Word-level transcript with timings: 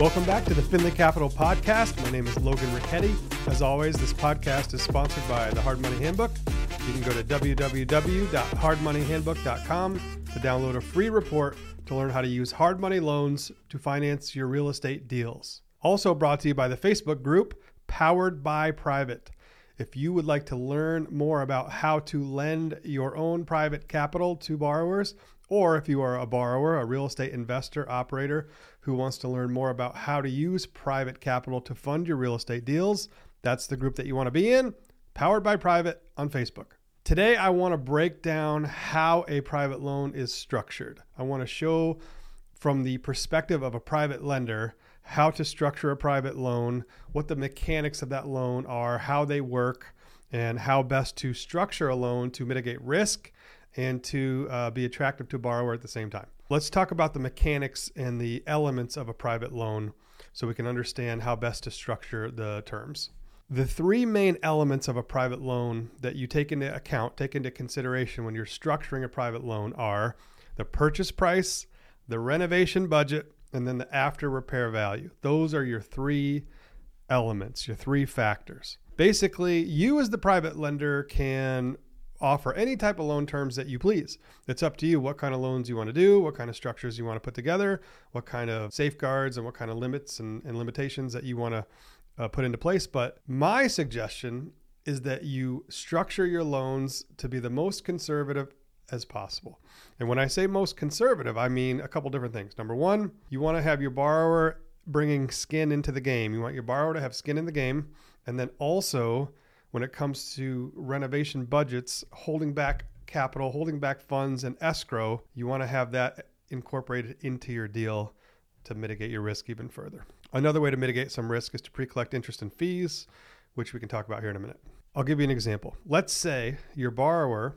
Welcome 0.00 0.24
back 0.24 0.46
to 0.46 0.54
the 0.54 0.62
Finley 0.62 0.92
Capital 0.92 1.28
Podcast. 1.28 2.02
My 2.02 2.10
name 2.10 2.26
is 2.26 2.38
Logan 2.38 2.70
Ricchetti. 2.70 3.14
As 3.48 3.60
always, 3.60 3.96
this 3.96 4.12
podcast 4.12 4.72
is 4.72 4.82
sponsored 4.82 5.26
by 5.28 5.50
the 5.50 5.60
Hard 5.60 5.80
Money 5.80 5.98
Handbook. 5.98 6.30
You 6.86 6.92
can 6.94 7.02
go 7.02 7.12
to 7.12 7.22
www.hardmoneyhandbook.com 7.22 10.00
to 10.32 10.38
download 10.38 10.76
a 10.76 10.80
free 10.80 11.10
report 11.10 11.58
to 11.86 11.94
learn 11.94 12.10
how 12.10 12.22
to 12.22 12.28
use 12.28 12.52
hard 12.52 12.80
money 12.80 13.00
loans 13.00 13.52
to 13.68 13.78
finance 13.78 14.34
your 14.34 14.46
real 14.46 14.68
estate 14.68 15.06
deals. 15.06 15.62
Also 15.82 16.14
brought 16.14 16.40
to 16.40 16.48
you 16.48 16.54
by 16.54 16.68
the 16.68 16.76
Facebook 16.76 17.22
group 17.22 17.62
Powered 17.86 18.42
by 18.42 18.70
Private. 18.70 19.30
If 19.78 19.96
you 19.96 20.12
would 20.12 20.26
like 20.26 20.44
to 20.46 20.56
learn 20.56 21.06
more 21.10 21.40
about 21.40 21.70
how 21.70 22.00
to 22.00 22.22
lend 22.22 22.78
your 22.84 23.16
own 23.16 23.46
private 23.46 23.88
capital 23.88 24.36
to 24.36 24.58
borrowers, 24.58 25.14
or 25.48 25.76
if 25.76 25.88
you 25.88 26.02
are 26.02 26.18
a 26.18 26.26
borrower, 26.26 26.78
a 26.78 26.84
real 26.84 27.06
estate 27.06 27.32
investor, 27.32 27.90
operator 27.90 28.50
who 28.80 28.94
wants 28.94 29.16
to 29.18 29.28
learn 29.28 29.50
more 29.50 29.70
about 29.70 29.96
how 29.96 30.20
to 30.20 30.28
use 30.28 30.66
private 30.66 31.18
capital 31.18 31.62
to 31.62 31.74
fund 31.74 32.06
your 32.06 32.18
real 32.18 32.34
estate 32.34 32.66
deals, 32.66 33.08
that's 33.40 33.66
the 33.66 33.76
group 33.76 33.96
that 33.96 34.06
you 34.06 34.14
want 34.14 34.26
to 34.26 34.30
be 34.30 34.52
in. 34.52 34.74
Powered 35.14 35.42
by 35.42 35.56
Private 35.56 36.02
on 36.16 36.28
Facebook. 36.28 36.72
Today, 37.04 37.36
I 37.36 37.48
want 37.48 37.72
to 37.72 37.78
break 37.78 38.22
down 38.22 38.64
how 38.64 39.24
a 39.28 39.40
private 39.40 39.80
loan 39.80 40.14
is 40.14 40.32
structured. 40.32 41.02
I 41.18 41.22
want 41.22 41.42
to 41.42 41.46
show 41.46 41.98
from 42.52 42.82
the 42.82 42.98
perspective 42.98 43.62
of 43.62 43.74
a 43.74 43.80
private 43.80 44.22
lender 44.22 44.76
how 45.02 45.30
to 45.30 45.44
structure 45.44 45.90
a 45.90 45.96
private 45.96 46.36
loan, 46.36 46.84
what 47.12 47.28
the 47.28 47.36
mechanics 47.36 48.02
of 48.02 48.08
that 48.10 48.26
loan 48.26 48.66
are, 48.66 48.98
how 48.98 49.24
they 49.24 49.40
work, 49.40 49.94
and 50.32 50.58
how 50.60 50.82
best 50.82 51.16
to 51.16 51.34
structure 51.34 51.88
a 51.88 51.96
loan 51.96 52.30
to 52.30 52.46
mitigate 52.46 52.80
risk 52.82 53.32
and 53.76 54.02
to 54.04 54.46
uh, 54.50 54.70
be 54.70 54.84
attractive 54.84 55.28
to 55.28 55.36
a 55.36 55.38
borrower 55.38 55.74
at 55.74 55.82
the 55.82 55.88
same 55.88 56.10
time. 56.10 56.26
Let's 56.48 56.70
talk 56.70 56.90
about 56.90 57.14
the 57.14 57.20
mechanics 57.20 57.90
and 57.94 58.20
the 58.20 58.42
elements 58.46 58.96
of 58.96 59.08
a 59.08 59.14
private 59.14 59.52
loan 59.52 59.92
so 60.32 60.46
we 60.46 60.54
can 60.54 60.66
understand 60.66 61.22
how 61.22 61.36
best 61.36 61.64
to 61.64 61.70
structure 61.70 62.30
the 62.30 62.62
terms. 62.66 63.10
The 63.48 63.66
three 63.66 64.06
main 64.06 64.38
elements 64.42 64.86
of 64.86 64.96
a 64.96 65.02
private 65.02 65.40
loan 65.40 65.90
that 66.00 66.14
you 66.14 66.28
take 66.28 66.52
into 66.52 66.72
account, 66.72 67.16
take 67.16 67.34
into 67.34 67.50
consideration 67.50 68.24
when 68.24 68.34
you're 68.34 68.46
structuring 68.46 69.04
a 69.04 69.08
private 69.08 69.44
loan 69.44 69.72
are 69.72 70.16
the 70.56 70.64
purchase 70.64 71.10
price, 71.10 71.66
the 72.06 72.20
renovation 72.20 72.86
budget, 72.86 73.32
and 73.52 73.66
then 73.66 73.78
the 73.78 73.94
after 73.94 74.30
repair 74.30 74.70
value. 74.70 75.10
Those 75.22 75.54
are 75.54 75.64
your 75.64 75.80
three 75.80 76.44
elements, 77.08 77.66
your 77.66 77.76
three 77.76 78.06
factors. 78.06 78.78
Basically, 78.96 79.62
you 79.62 80.00
as 80.00 80.10
the 80.10 80.18
private 80.18 80.58
lender 80.58 81.02
can 81.04 81.76
offer 82.20 82.52
any 82.52 82.76
type 82.76 82.98
of 82.98 83.06
loan 83.06 83.26
terms 83.26 83.56
that 83.56 83.66
you 83.66 83.78
please. 83.78 84.18
It's 84.46 84.62
up 84.62 84.76
to 84.78 84.86
you 84.86 85.00
what 85.00 85.16
kind 85.16 85.34
of 85.34 85.40
loans 85.40 85.68
you 85.68 85.76
want 85.76 85.88
to 85.88 85.92
do, 85.92 86.20
what 86.20 86.34
kind 86.34 86.50
of 86.50 86.56
structures 86.56 86.98
you 86.98 87.04
want 87.04 87.16
to 87.16 87.20
put 87.20 87.34
together, 87.34 87.80
what 88.12 88.26
kind 88.26 88.50
of 88.50 88.74
safeguards 88.74 89.36
and 89.36 89.46
what 89.46 89.54
kind 89.54 89.70
of 89.70 89.78
limits 89.78 90.20
and, 90.20 90.44
and 90.44 90.58
limitations 90.58 91.12
that 91.14 91.24
you 91.24 91.36
want 91.36 91.54
to 91.54 91.64
uh, 92.18 92.28
put 92.28 92.44
into 92.44 92.58
place. 92.58 92.86
But 92.86 93.18
my 93.26 93.66
suggestion 93.66 94.52
is 94.84 95.02
that 95.02 95.24
you 95.24 95.64
structure 95.68 96.26
your 96.26 96.44
loans 96.44 97.04
to 97.16 97.28
be 97.28 97.38
the 97.38 97.50
most 97.50 97.84
conservative 97.84 98.54
as 98.90 99.04
possible. 99.04 99.60
And 99.98 100.08
when 100.08 100.18
I 100.18 100.26
say 100.26 100.46
most 100.46 100.76
conservative, 100.76 101.36
I 101.36 101.48
mean 101.48 101.80
a 101.80 101.88
couple 101.88 102.10
different 102.10 102.34
things. 102.34 102.56
Number 102.58 102.74
one, 102.74 103.12
you 103.28 103.40
want 103.40 103.56
to 103.56 103.62
have 103.62 103.80
your 103.80 103.90
borrower 103.90 104.60
bringing 104.86 105.30
skin 105.30 105.72
into 105.72 105.92
the 105.92 106.00
game. 106.00 106.34
You 106.34 106.40
want 106.40 106.54
your 106.54 106.62
borrower 106.62 106.94
to 106.94 107.00
have 107.00 107.14
skin 107.14 107.38
in 107.38 107.44
the 107.44 107.52
game. 107.52 107.88
And 108.26 108.38
then 108.38 108.50
also, 108.58 109.30
when 109.70 109.82
it 109.82 109.92
comes 109.92 110.34
to 110.36 110.72
renovation 110.74 111.44
budgets, 111.44 112.04
holding 112.12 112.52
back 112.52 112.84
capital, 113.06 113.50
holding 113.50 113.78
back 113.78 114.00
funds 114.00 114.44
and 114.44 114.56
escrow, 114.60 115.22
you 115.34 115.46
want 115.46 115.62
to 115.62 115.66
have 115.66 115.92
that 115.92 116.28
incorporated 116.50 117.16
into 117.20 117.52
your 117.52 117.68
deal 117.68 118.14
to 118.64 118.74
mitigate 118.74 119.10
your 119.10 119.22
risk 119.22 119.48
even 119.48 119.68
further. 119.68 120.04
Another 120.32 120.60
way 120.60 120.70
to 120.70 120.76
mitigate 120.76 121.10
some 121.10 121.30
risk 121.30 121.54
is 121.54 121.60
to 121.62 121.70
pre 121.70 121.86
collect 121.86 122.14
interest 122.14 122.42
and 122.42 122.52
fees, 122.52 123.06
which 123.54 123.72
we 123.72 123.80
can 123.80 123.88
talk 123.88 124.06
about 124.06 124.20
here 124.20 124.30
in 124.30 124.36
a 124.36 124.40
minute. 124.40 124.60
I'll 124.94 125.04
give 125.04 125.20
you 125.20 125.24
an 125.24 125.30
example. 125.30 125.76
Let's 125.86 126.12
say 126.12 126.56
your 126.74 126.90
borrower 126.90 127.56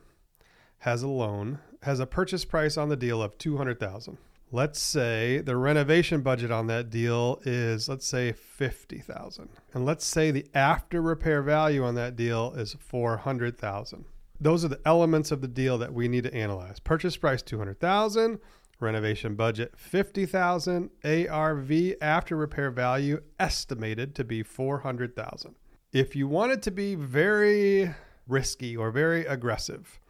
has 0.83 1.01
a 1.01 1.07
loan, 1.07 1.59
has 1.83 2.01
a 2.01 2.05
purchase 2.05 2.43
price 2.43 2.75
on 2.75 2.89
the 2.89 2.97
deal 2.97 3.23
of 3.23 3.37
200,000. 3.37 4.17
Let's 4.51 4.81
say 4.81 5.39
the 5.39 5.55
renovation 5.55 6.19
budget 6.19 6.51
on 6.51 6.67
that 6.67 6.89
deal 6.89 7.39
is 7.45 7.87
let's 7.87 8.05
say 8.05 8.33
50,000. 8.33 9.47
And 9.73 9.85
let's 9.85 10.05
say 10.05 10.29
the 10.29 10.45
after 10.53 11.01
repair 11.01 11.41
value 11.41 11.85
on 11.85 11.95
that 11.95 12.17
deal 12.17 12.53
is 12.57 12.75
400,000. 12.79 14.03
Those 14.41 14.65
are 14.65 14.67
the 14.67 14.81
elements 14.85 15.31
of 15.31 15.39
the 15.39 15.47
deal 15.47 15.77
that 15.77 15.93
we 15.93 16.09
need 16.09 16.25
to 16.25 16.33
analyze. 16.33 16.81
Purchase 16.81 17.15
price 17.15 17.41
200,000, 17.41 18.39
renovation 18.81 19.35
budget 19.35 19.71
50,000, 19.77 20.89
ARV 21.05 21.71
after 22.01 22.35
repair 22.35 22.71
value 22.71 23.21
estimated 23.39 24.15
to 24.15 24.25
be 24.25 24.43
400,000. 24.43 25.55
If 25.93 26.13
you 26.13 26.27
want 26.27 26.51
it 26.51 26.61
to 26.63 26.71
be 26.71 26.95
very 26.95 27.95
risky 28.27 28.75
or 28.75 28.91
very 28.91 29.25
aggressive, 29.25 30.01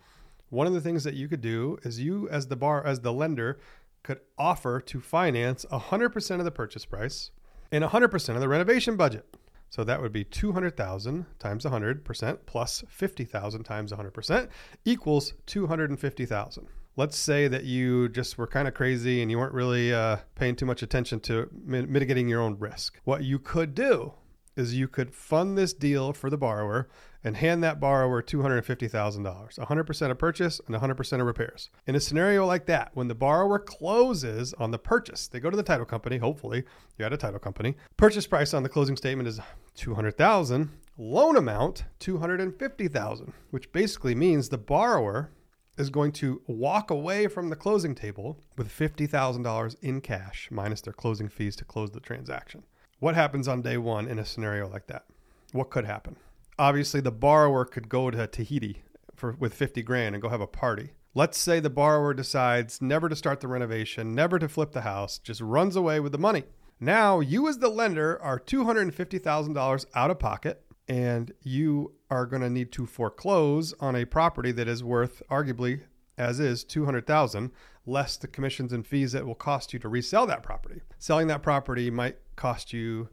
one 0.54 0.68
of 0.68 0.74
the 0.74 0.82
things 0.82 1.04
that 1.04 1.16
you 1.16 1.28
could 1.28 1.42
do 1.42 1.80
is 1.84 2.00
you 2.00 2.30
as 2.30 2.48
the 2.48 2.56
bar 2.56 2.86
as 2.86 3.00
the 3.00 3.12
lender 3.12 3.60
could 4.04 4.20
offer 4.38 4.80
to 4.80 5.02
finance 5.02 5.66
100% 5.72 6.40
of 6.40 6.46
the 6.46 6.52
purchase 6.52 6.86
price 6.86 7.32
and 7.72 7.84
100% 7.84 8.36
of 8.36 8.40
the 8.40 8.48
renovation 8.48 8.96
budget. 8.96 9.26
So 9.70 9.84
that 9.84 10.00
would 10.00 10.14
be 10.14 10.24
200,000 10.24 11.26
times 11.40 11.66
100% 11.66 12.38
plus 12.46 12.84
50,000 12.88 13.64
times 13.64 13.92
100% 13.92 14.50
equals 14.86 15.34
250,000. 15.48 16.68
Let's 16.96 17.18
say 17.18 17.48
that 17.48 17.64
you 17.64 18.08
just 18.10 18.38
were 18.38 18.46
kind 18.46 18.68
of 18.68 18.76
crazy 18.76 19.24
and 19.24 19.32
you 19.32 19.40
weren't 19.40 19.56
really 19.56 19.92
uh, 19.92 20.18
paying 20.36 20.56
too 20.56 20.68
much 20.68 20.84
attention 20.84 21.20
to 21.22 21.50
mitigating 21.66 22.28
your 22.28 22.42
own 22.42 22.60
risk. 22.60 23.00
What 23.04 23.24
you 23.24 23.40
could 23.40 23.74
do 23.74 24.14
is 24.56 24.76
you 24.76 24.88
could 24.88 25.16
fund 25.16 25.58
this 25.58 25.74
deal 25.74 26.14
for 26.14 26.30
the 26.30 26.38
borrower 26.38 26.88
and 27.24 27.38
hand 27.38 27.64
that 27.64 27.80
borrower 27.80 28.22
$250,000, 28.22 29.60
100% 29.60 30.12
of 30.12 30.18
purchase 30.18 30.62
and 30.68 30.76
100% 30.76 31.20
of 31.20 31.26
repairs. 31.26 31.70
In 31.88 31.96
a 31.96 32.00
scenario 32.00 32.46
like 32.46 32.66
that, 32.66 32.92
when 32.94 33.08
the 33.08 33.16
borrower 33.16 33.60
closes 33.60 34.54
on 34.56 34.72
the 34.72 34.80
purchase, 34.80 35.28
they 35.28 35.40
go 35.40 35.50
to 35.50 35.58
the 35.58 35.64
title 35.64 35.86
company, 35.86 36.18
hopefully 36.18 36.64
you 36.98 37.04
had 37.04 37.14
a 37.14 37.18
title 37.18 37.40
company. 37.40 37.76
Purchase 37.98 38.28
price 38.28 38.54
on 38.54 38.64
the 38.64 38.70
closing 38.70 38.98
statement 38.98 39.28
is 39.28 39.40
200,000, 39.76 40.70
loan 40.98 41.38
amount 41.38 41.86
250,000, 42.00 43.34
which 43.52 43.72
basically 43.72 44.16
means 44.16 44.50
the 44.50 44.58
borrower 44.58 45.32
is 45.78 45.90
going 45.90 46.12
to 46.12 46.42
walk 46.46 46.92
away 46.92 47.28
from 47.28 47.50
the 47.50 47.56
closing 47.56 47.96
table 47.96 48.40
with 48.58 48.70
$50,000 48.70 49.76
in 49.82 50.02
cash 50.02 50.50
minus 50.52 50.82
their 50.82 50.94
closing 50.94 51.30
fees 51.30 51.56
to 51.56 51.66
close 51.66 51.90
the 51.92 52.00
transaction. 52.00 52.64
What 53.00 53.16
happens 53.16 53.48
on 53.48 53.62
day 53.62 53.78
1 53.78 54.08
in 54.08 54.20
a 54.20 54.26
scenario 54.26 54.70
like 54.70 54.88
that? 54.88 55.06
What 55.52 55.72
could 55.72 55.86
happen? 55.86 56.16
Obviously 56.58 57.02
the 57.02 57.12
borrower 57.12 57.66
could 57.66 57.90
go 57.90 58.10
to 58.10 58.28
Tahiti 58.28 58.84
for 59.16 59.34
with 59.40 59.54
50 59.54 59.82
grand 59.84 60.16
and 60.16 60.22
go 60.22 60.30
have 60.30 60.42
a 60.42 60.48
party. 60.48 60.92
Let's 61.16 61.38
say 61.38 61.60
the 61.60 61.70
borrower 61.70 62.14
decides 62.14 62.82
never 62.82 63.08
to 63.08 63.16
start 63.16 63.40
the 63.40 63.48
renovation, 63.48 64.16
never 64.16 64.40
to 64.40 64.50
flip 64.50 64.72
the 64.72 64.82
house, 64.82 65.20
just 65.20 65.42
runs 65.42 65.76
away 65.76 66.00
with 66.00 66.12
the 66.12 66.18
money. 66.18 66.44
Now, 66.80 67.20
you 67.20 67.48
as 67.48 67.60
the 67.60 67.70
lender 67.70 68.20
are 68.22 68.40
$250,000 68.40 69.86
out 69.94 70.12
of 70.12 70.20
pocket 70.20 70.64
and 70.88 71.32
you 71.42 71.94
are 72.10 72.26
going 72.26 72.42
to 72.42 72.50
need 72.50 72.72
to 72.74 72.86
foreclose 72.86 73.74
on 73.80 73.96
a 73.96 74.06
property 74.06 74.52
that 74.52 74.68
is 74.68 74.84
worth 74.84 75.22
arguably 75.30 75.82
as 76.18 76.40
is 76.40 76.64
200,000 76.64 77.52
less 77.86 78.18
the 78.18 78.28
commissions 78.28 78.72
and 78.72 78.86
fees 78.86 79.12
that 79.12 79.26
will 79.26 79.36
cost 79.36 79.74
you 79.74 79.80
to 79.80 79.90
resell 79.90 80.26
that 80.26 80.44
property. 80.44 80.82
Selling 81.00 81.28
that 81.28 81.44
property 81.44 81.90
might 81.92 82.18
cost 82.36 82.74
you 82.74 83.10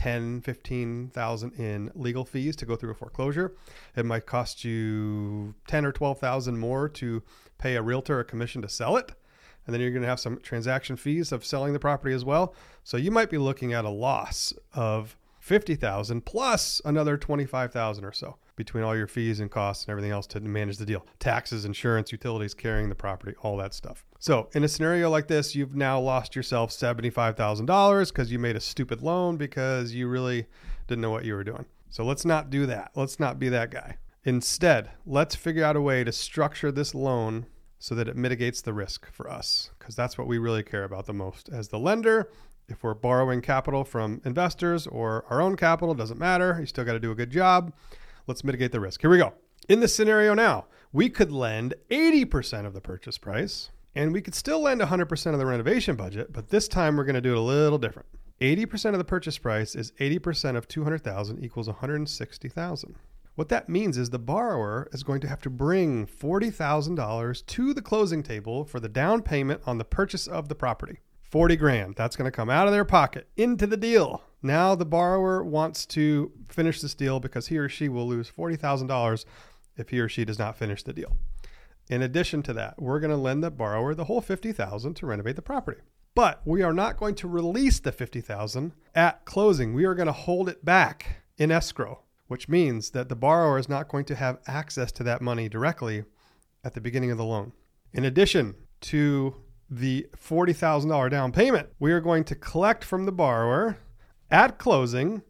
10, 0.00 0.40
15,000 0.40 1.52
in 1.58 1.90
legal 1.94 2.24
fees 2.24 2.56
to 2.56 2.64
go 2.64 2.74
through 2.74 2.92
a 2.92 2.94
foreclosure. 2.94 3.52
It 3.94 4.06
might 4.06 4.24
cost 4.24 4.64
you 4.64 5.54
10 5.66 5.84
or 5.84 5.92
12,000 5.92 6.58
more 6.58 6.88
to 6.88 7.22
pay 7.58 7.76
a 7.76 7.82
realtor 7.82 8.18
a 8.18 8.24
commission 8.24 8.62
to 8.62 8.68
sell 8.68 8.96
it. 8.96 9.12
And 9.66 9.74
then 9.74 9.82
you're 9.82 9.90
going 9.90 10.00
to 10.00 10.08
have 10.08 10.18
some 10.18 10.38
transaction 10.40 10.96
fees 10.96 11.32
of 11.32 11.44
selling 11.44 11.74
the 11.74 11.78
property 11.78 12.14
as 12.14 12.24
well. 12.24 12.54
So 12.82 12.96
you 12.96 13.10
might 13.10 13.28
be 13.28 13.36
looking 13.36 13.74
at 13.74 13.84
a 13.84 13.90
loss 13.90 14.54
of 14.72 15.18
50,000 15.40 16.24
plus 16.24 16.80
another 16.86 17.18
25,000 17.18 18.02
or 18.02 18.12
so 18.12 18.38
between 18.60 18.84
all 18.84 18.94
your 18.94 19.06
fees 19.06 19.40
and 19.40 19.50
costs 19.50 19.84
and 19.84 19.90
everything 19.90 20.10
else 20.10 20.26
to 20.26 20.40
manage 20.40 20.76
the 20.76 20.84
deal. 20.84 21.06
Taxes, 21.18 21.64
insurance, 21.64 22.12
utilities, 22.12 22.52
carrying 22.52 22.90
the 22.90 22.94
property, 22.94 23.34
all 23.40 23.56
that 23.56 23.72
stuff. 23.72 24.04
So, 24.18 24.50
in 24.52 24.64
a 24.64 24.68
scenario 24.68 25.08
like 25.08 25.28
this, 25.28 25.54
you've 25.54 25.74
now 25.74 25.98
lost 25.98 26.36
yourself 26.36 26.70
$75,000 26.70 28.08
because 28.08 28.30
you 28.30 28.38
made 28.38 28.56
a 28.56 28.60
stupid 28.60 29.00
loan 29.00 29.38
because 29.38 29.94
you 29.94 30.08
really 30.08 30.46
didn't 30.88 31.00
know 31.00 31.10
what 31.10 31.24
you 31.24 31.32
were 31.34 31.44
doing. 31.44 31.64
So, 31.88 32.04
let's 32.04 32.26
not 32.26 32.50
do 32.50 32.66
that. 32.66 32.90
Let's 32.94 33.18
not 33.18 33.38
be 33.38 33.48
that 33.48 33.70
guy. 33.70 33.96
Instead, 34.24 34.90
let's 35.06 35.34
figure 35.34 35.64
out 35.64 35.76
a 35.76 35.80
way 35.80 36.04
to 36.04 36.12
structure 36.12 36.70
this 36.70 36.94
loan 36.94 37.46
so 37.78 37.94
that 37.94 38.08
it 38.08 38.16
mitigates 38.16 38.60
the 38.60 38.74
risk 38.74 39.10
for 39.10 39.30
us 39.30 39.70
because 39.78 39.96
that's 39.96 40.18
what 40.18 40.26
we 40.26 40.36
really 40.36 40.62
care 40.62 40.84
about 40.84 41.06
the 41.06 41.14
most 41.14 41.48
as 41.48 41.68
the 41.68 41.78
lender 41.78 42.30
If 42.68 42.84
we're 42.84 42.94
borrowing 42.94 43.40
capital 43.40 43.84
from 43.84 44.20
investors 44.24 44.86
or 44.86 45.24
our 45.30 45.40
own 45.40 45.56
capital, 45.56 45.94
doesn't 45.94 46.18
matter. 46.18 46.58
You 46.60 46.66
still 46.66 46.84
got 46.84 46.92
to 46.92 47.00
do 47.00 47.10
a 47.10 47.14
good 47.14 47.30
job. 47.30 47.72
Let's 48.30 48.44
mitigate 48.44 48.70
the 48.70 48.78
risk. 48.78 49.00
Here 49.00 49.10
we 49.10 49.18
go. 49.18 49.34
In 49.68 49.80
this 49.80 49.92
scenario 49.92 50.34
now, 50.34 50.66
we 50.92 51.08
could 51.08 51.32
lend 51.32 51.74
80% 51.90 52.64
of 52.64 52.74
the 52.74 52.80
purchase 52.80 53.18
price 53.18 53.70
and 53.96 54.12
we 54.12 54.22
could 54.22 54.36
still 54.36 54.60
lend 54.60 54.80
100% 54.80 55.32
of 55.32 55.38
the 55.40 55.46
renovation 55.46 55.96
budget, 55.96 56.32
but 56.32 56.48
this 56.48 56.68
time 56.68 56.96
we're 56.96 57.02
going 57.02 57.16
to 57.16 57.20
do 57.20 57.32
it 57.32 57.38
a 57.38 57.40
little 57.40 57.76
different. 57.76 58.06
80% 58.40 58.92
of 58.92 58.98
the 58.98 59.04
purchase 59.04 59.36
price 59.36 59.74
is 59.74 59.90
80% 59.98 60.54
of 60.54 60.68
200,000 60.68 61.42
equals 61.42 61.66
160,000. 61.66 62.94
What 63.34 63.48
that 63.48 63.68
means 63.68 63.98
is 63.98 64.10
the 64.10 64.20
borrower 64.20 64.88
is 64.92 65.02
going 65.02 65.20
to 65.22 65.28
have 65.28 65.42
to 65.42 65.50
bring 65.50 66.06
$40,000 66.06 67.46
to 67.46 67.74
the 67.74 67.82
closing 67.82 68.22
table 68.22 68.64
for 68.64 68.78
the 68.78 68.88
down 68.88 69.22
payment 69.22 69.62
on 69.66 69.78
the 69.78 69.84
purchase 69.84 70.28
of 70.28 70.48
the 70.48 70.54
property. 70.54 71.00
40 71.22 71.56
grand. 71.56 71.96
That's 71.96 72.14
going 72.14 72.30
to 72.30 72.36
come 72.36 72.48
out 72.48 72.68
of 72.68 72.72
their 72.72 72.84
pocket 72.84 73.26
into 73.36 73.66
the 73.66 73.76
deal. 73.76 74.22
Now 74.42 74.74
the 74.74 74.86
borrower 74.86 75.44
wants 75.44 75.84
to 75.86 76.32
finish 76.48 76.80
this 76.80 76.94
deal 76.94 77.20
because 77.20 77.48
he 77.48 77.58
or 77.58 77.68
she 77.68 77.88
will 77.88 78.08
lose 78.08 78.30
$40,000 78.30 79.24
if 79.76 79.90
he 79.90 80.00
or 80.00 80.08
she 80.08 80.24
does 80.24 80.38
not 80.38 80.56
finish 80.56 80.82
the 80.82 80.92
deal. 80.92 81.16
In 81.88 82.02
addition 82.02 82.42
to 82.44 82.52
that, 82.54 82.80
we're 82.80 83.00
going 83.00 83.10
to 83.10 83.16
lend 83.16 83.42
the 83.42 83.50
borrower 83.50 83.94
the 83.94 84.04
whole 84.04 84.20
50,000 84.20 84.94
to 84.94 85.06
renovate 85.06 85.36
the 85.36 85.42
property. 85.42 85.80
But 86.14 86.40
we 86.44 86.62
are 86.62 86.72
not 86.72 86.96
going 86.96 87.14
to 87.16 87.28
release 87.28 87.80
the 87.80 87.92
50,000 87.92 88.72
at 88.94 89.24
closing. 89.24 89.74
We 89.74 89.84
are 89.84 89.94
going 89.94 90.06
to 90.06 90.12
hold 90.12 90.48
it 90.48 90.64
back 90.64 91.22
in 91.36 91.50
escrow, 91.50 92.02
which 92.28 92.48
means 92.48 92.90
that 92.90 93.08
the 93.08 93.16
borrower 93.16 93.58
is 93.58 93.68
not 93.68 93.88
going 93.88 94.04
to 94.06 94.14
have 94.14 94.38
access 94.46 94.92
to 94.92 95.02
that 95.04 95.22
money 95.22 95.48
directly 95.48 96.04
at 96.64 96.74
the 96.74 96.80
beginning 96.80 97.10
of 97.10 97.18
the 97.18 97.24
loan. 97.24 97.52
In 97.92 98.04
addition 98.04 98.54
to 98.82 99.36
the 99.68 100.06
$40,000 100.16 101.10
down 101.10 101.32
payment, 101.32 101.68
we 101.78 101.92
are 101.92 102.00
going 102.00 102.24
to 102.24 102.34
collect 102.34 102.84
from 102.84 103.06
the 103.06 103.12
borrower 103.12 103.78
at 104.30 104.58
closing 104.58 105.22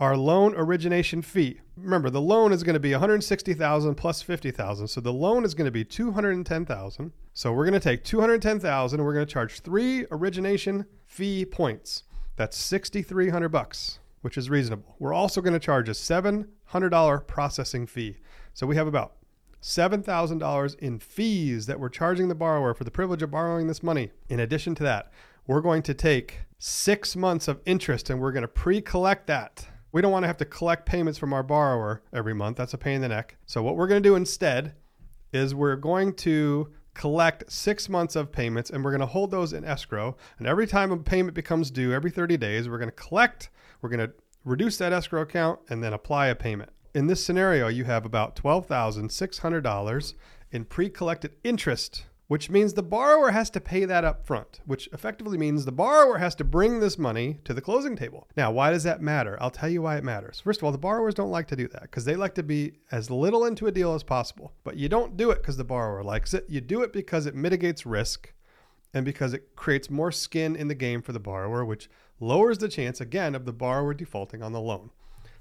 our 0.00 0.16
loan 0.16 0.54
origination 0.56 1.22
fee. 1.22 1.60
Remember, 1.76 2.10
the 2.10 2.20
loan 2.20 2.52
is 2.52 2.62
going 2.62 2.74
to 2.74 2.80
be 2.80 2.92
160,000 2.92 3.94
plus 3.94 4.22
50,000. 4.22 4.88
So 4.88 5.00
the 5.00 5.12
loan 5.12 5.44
is 5.44 5.54
going 5.54 5.66
to 5.66 5.70
be 5.70 5.84
210,000. 5.84 7.12
So 7.32 7.52
we're 7.52 7.64
going 7.64 7.74
to 7.74 7.80
take 7.80 8.04
210,000 8.04 8.98
and 8.98 9.06
we're 9.06 9.14
going 9.14 9.26
to 9.26 9.32
charge 9.32 9.60
3 9.60 10.06
origination 10.10 10.86
fee 11.06 11.44
points. 11.44 12.04
That's 12.36 12.56
6300 12.56 13.48
bucks, 13.48 14.00
which 14.22 14.36
is 14.36 14.50
reasonable. 14.50 14.96
We're 14.98 15.14
also 15.14 15.40
going 15.40 15.52
to 15.52 15.60
charge 15.60 15.88
a 15.88 15.92
$700 15.92 17.26
processing 17.26 17.86
fee. 17.86 18.16
So 18.52 18.66
we 18.66 18.76
have 18.76 18.88
about 18.88 19.14
$7,000 19.62 20.78
in 20.80 20.98
fees 20.98 21.66
that 21.66 21.80
we're 21.80 21.88
charging 21.88 22.28
the 22.28 22.34
borrower 22.34 22.74
for 22.74 22.84
the 22.84 22.90
privilege 22.90 23.22
of 23.22 23.30
borrowing 23.30 23.68
this 23.68 23.82
money. 23.82 24.10
In 24.28 24.40
addition 24.40 24.74
to 24.74 24.82
that, 24.82 25.12
we're 25.46 25.60
going 25.60 25.82
to 25.82 25.94
take 25.94 26.40
6 26.58 27.16
months 27.16 27.48
of 27.48 27.60
interest 27.66 28.10
and 28.10 28.20
we're 28.20 28.32
going 28.32 28.42
to 28.42 28.48
pre-collect 28.48 29.26
that 29.26 29.66
we 29.94 30.02
don't 30.02 30.10
want 30.10 30.24
to 30.24 30.26
have 30.26 30.38
to 30.38 30.44
collect 30.44 30.86
payments 30.86 31.20
from 31.20 31.32
our 31.32 31.44
borrower 31.44 32.02
every 32.12 32.34
month. 32.34 32.56
That's 32.56 32.74
a 32.74 32.78
pain 32.78 32.96
in 32.96 33.00
the 33.02 33.08
neck. 33.08 33.36
So, 33.46 33.62
what 33.62 33.76
we're 33.76 33.86
going 33.86 34.02
to 34.02 34.08
do 34.08 34.16
instead 34.16 34.74
is 35.32 35.54
we're 35.54 35.76
going 35.76 36.14
to 36.14 36.72
collect 36.94 37.50
six 37.50 37.88
months 37.88 38.16
of 38.16 38.32
payments 38.32 38.70
and 38.70 38.84
we're 38.84 38.90
going 38.90 39.02
to 39.02 39.06
hold 39.06 39.30
those 39.30 39.52
in 39.52 39.64
escrow. 39.64 40.16
And 40.40 40.48
every 40.48 40.66
time 40.66 40.90
a 40.90 40.96
payment 40.96 41.34
becomes 41.36 41.70
due, 41.70 41.92
every 41.92 42.10
30 42.10 42.36
days, 42.36 42.68
we're 42.68 42.78
going 42.78 42.90
to 42.90 42.96
collect, 42.96 43.50
we're 43.82 43.88
going 43.88 44.08
to 44.08 44.12
reduce 44.44 44.78
that 44.78 44.92
escrow 44.92 45.22
account 45.22 45.60
and 45.68 45.80
then 45.80 45.92
apply 45.92 46.26
a 46.26 46.34
payment. 46.34 46.70
In 46.92 47.06
this 47.06 47.24
scenario, 47.24 47.68
you 47.68 47.84
have 47.84 48.04
about 48.04 48.34
$12,600 48.34 50.14
in 50.50 50.64
pre 50.64 50.90
collected 50.90 51.36
interest 51.44 52.06
which 52.26 52.48
means 52.48 52.72
the 52.72 52.82
borrower 52.82 53.30
has 53.30 53.50
to 53.50 53.60
pay 53.60 53.84
that 53.84 54.04
up 54.04 54.26
front, 54.26 54.60
which 54.64 54.88
effectively 54.92 55.36
means 55.36 55.64
the 55.64 55.72
borrower 55.72 56.18
has 56.18 56.34
to 56.34 56.44
bring 56.44 56.80
this 56.80 56.98
money 56.98 57.38
to 57.44 57.52
the 57.52 57.60
closing 57.60 57.96
table. 57.96 58.28
Now, 58.36 58.50
why 58.50 58.70
does 58.70 58.82
that 58.84 59.02
matter? 59.02 59.36
I'll 59.40 59.50
tell 59.50 59.68
you 59.68 59.82
why 59.82 59.98
it 59.98 60.04
matters. 60.04 60.40
First 60.40 60.60
of 60.60 60.64
all, 60.64 60.72
the 60.72 60.78
borrowers 60.78 61.14
don't 61.14 61.30
like 61.30 61.48
to 61.48 61.56
do 61.56 61.68
that 61.68 61.82
because 61.82 62.06
they 62.06 62.16
like 62.16 62.34
to 62.36 62.42
be 62.42 62.72
as 62.90 63.10
little 63.10 63.44
into 63.44 63.66
a 63.66 63.72
deal 63.72 63.94
as 63.94 64.02
possible. 64.02 64.52
But 64.64 64.76
you 64.76 64.88
don't 64.88 65.16
do 65.16 65.30
it 65.30 65.42
because 65.42 65.58
the 65.58 65.64
borrower 65.64 66.02
likes 66.02 66.32
it. 66.32 66.46
You 66.48 66.60
do 66.60 66.82
it 66.82 66.92
because 66.92 67.26
it 67.26 67.34
mitigates 67.34 67.84
risk 67.84 68.32
and 68.94 69.04
because 69.04 69.34
it 69.34 69.54
creates 69.54 69.90
more 69.90 70.12
skin 70.12 70.56
in 70.56 70.68
the 70.68 70.74
game 70.74 71.02
for 71.02 71.12
the 71.12 71.20
borrower, 71.20 71.64
which 71.64 71.90
lowers 72.20 72.58
the 72.58 72.68
chance, 72.68 73.00
again, 73.00 73.34
of 73.34 73.44
the 73.44 73.52
borrower 73.52 73.92
defaulting 73.92 74.42
on 74.42 74.52
the 74.52 74.60
loan. 74.60 74.90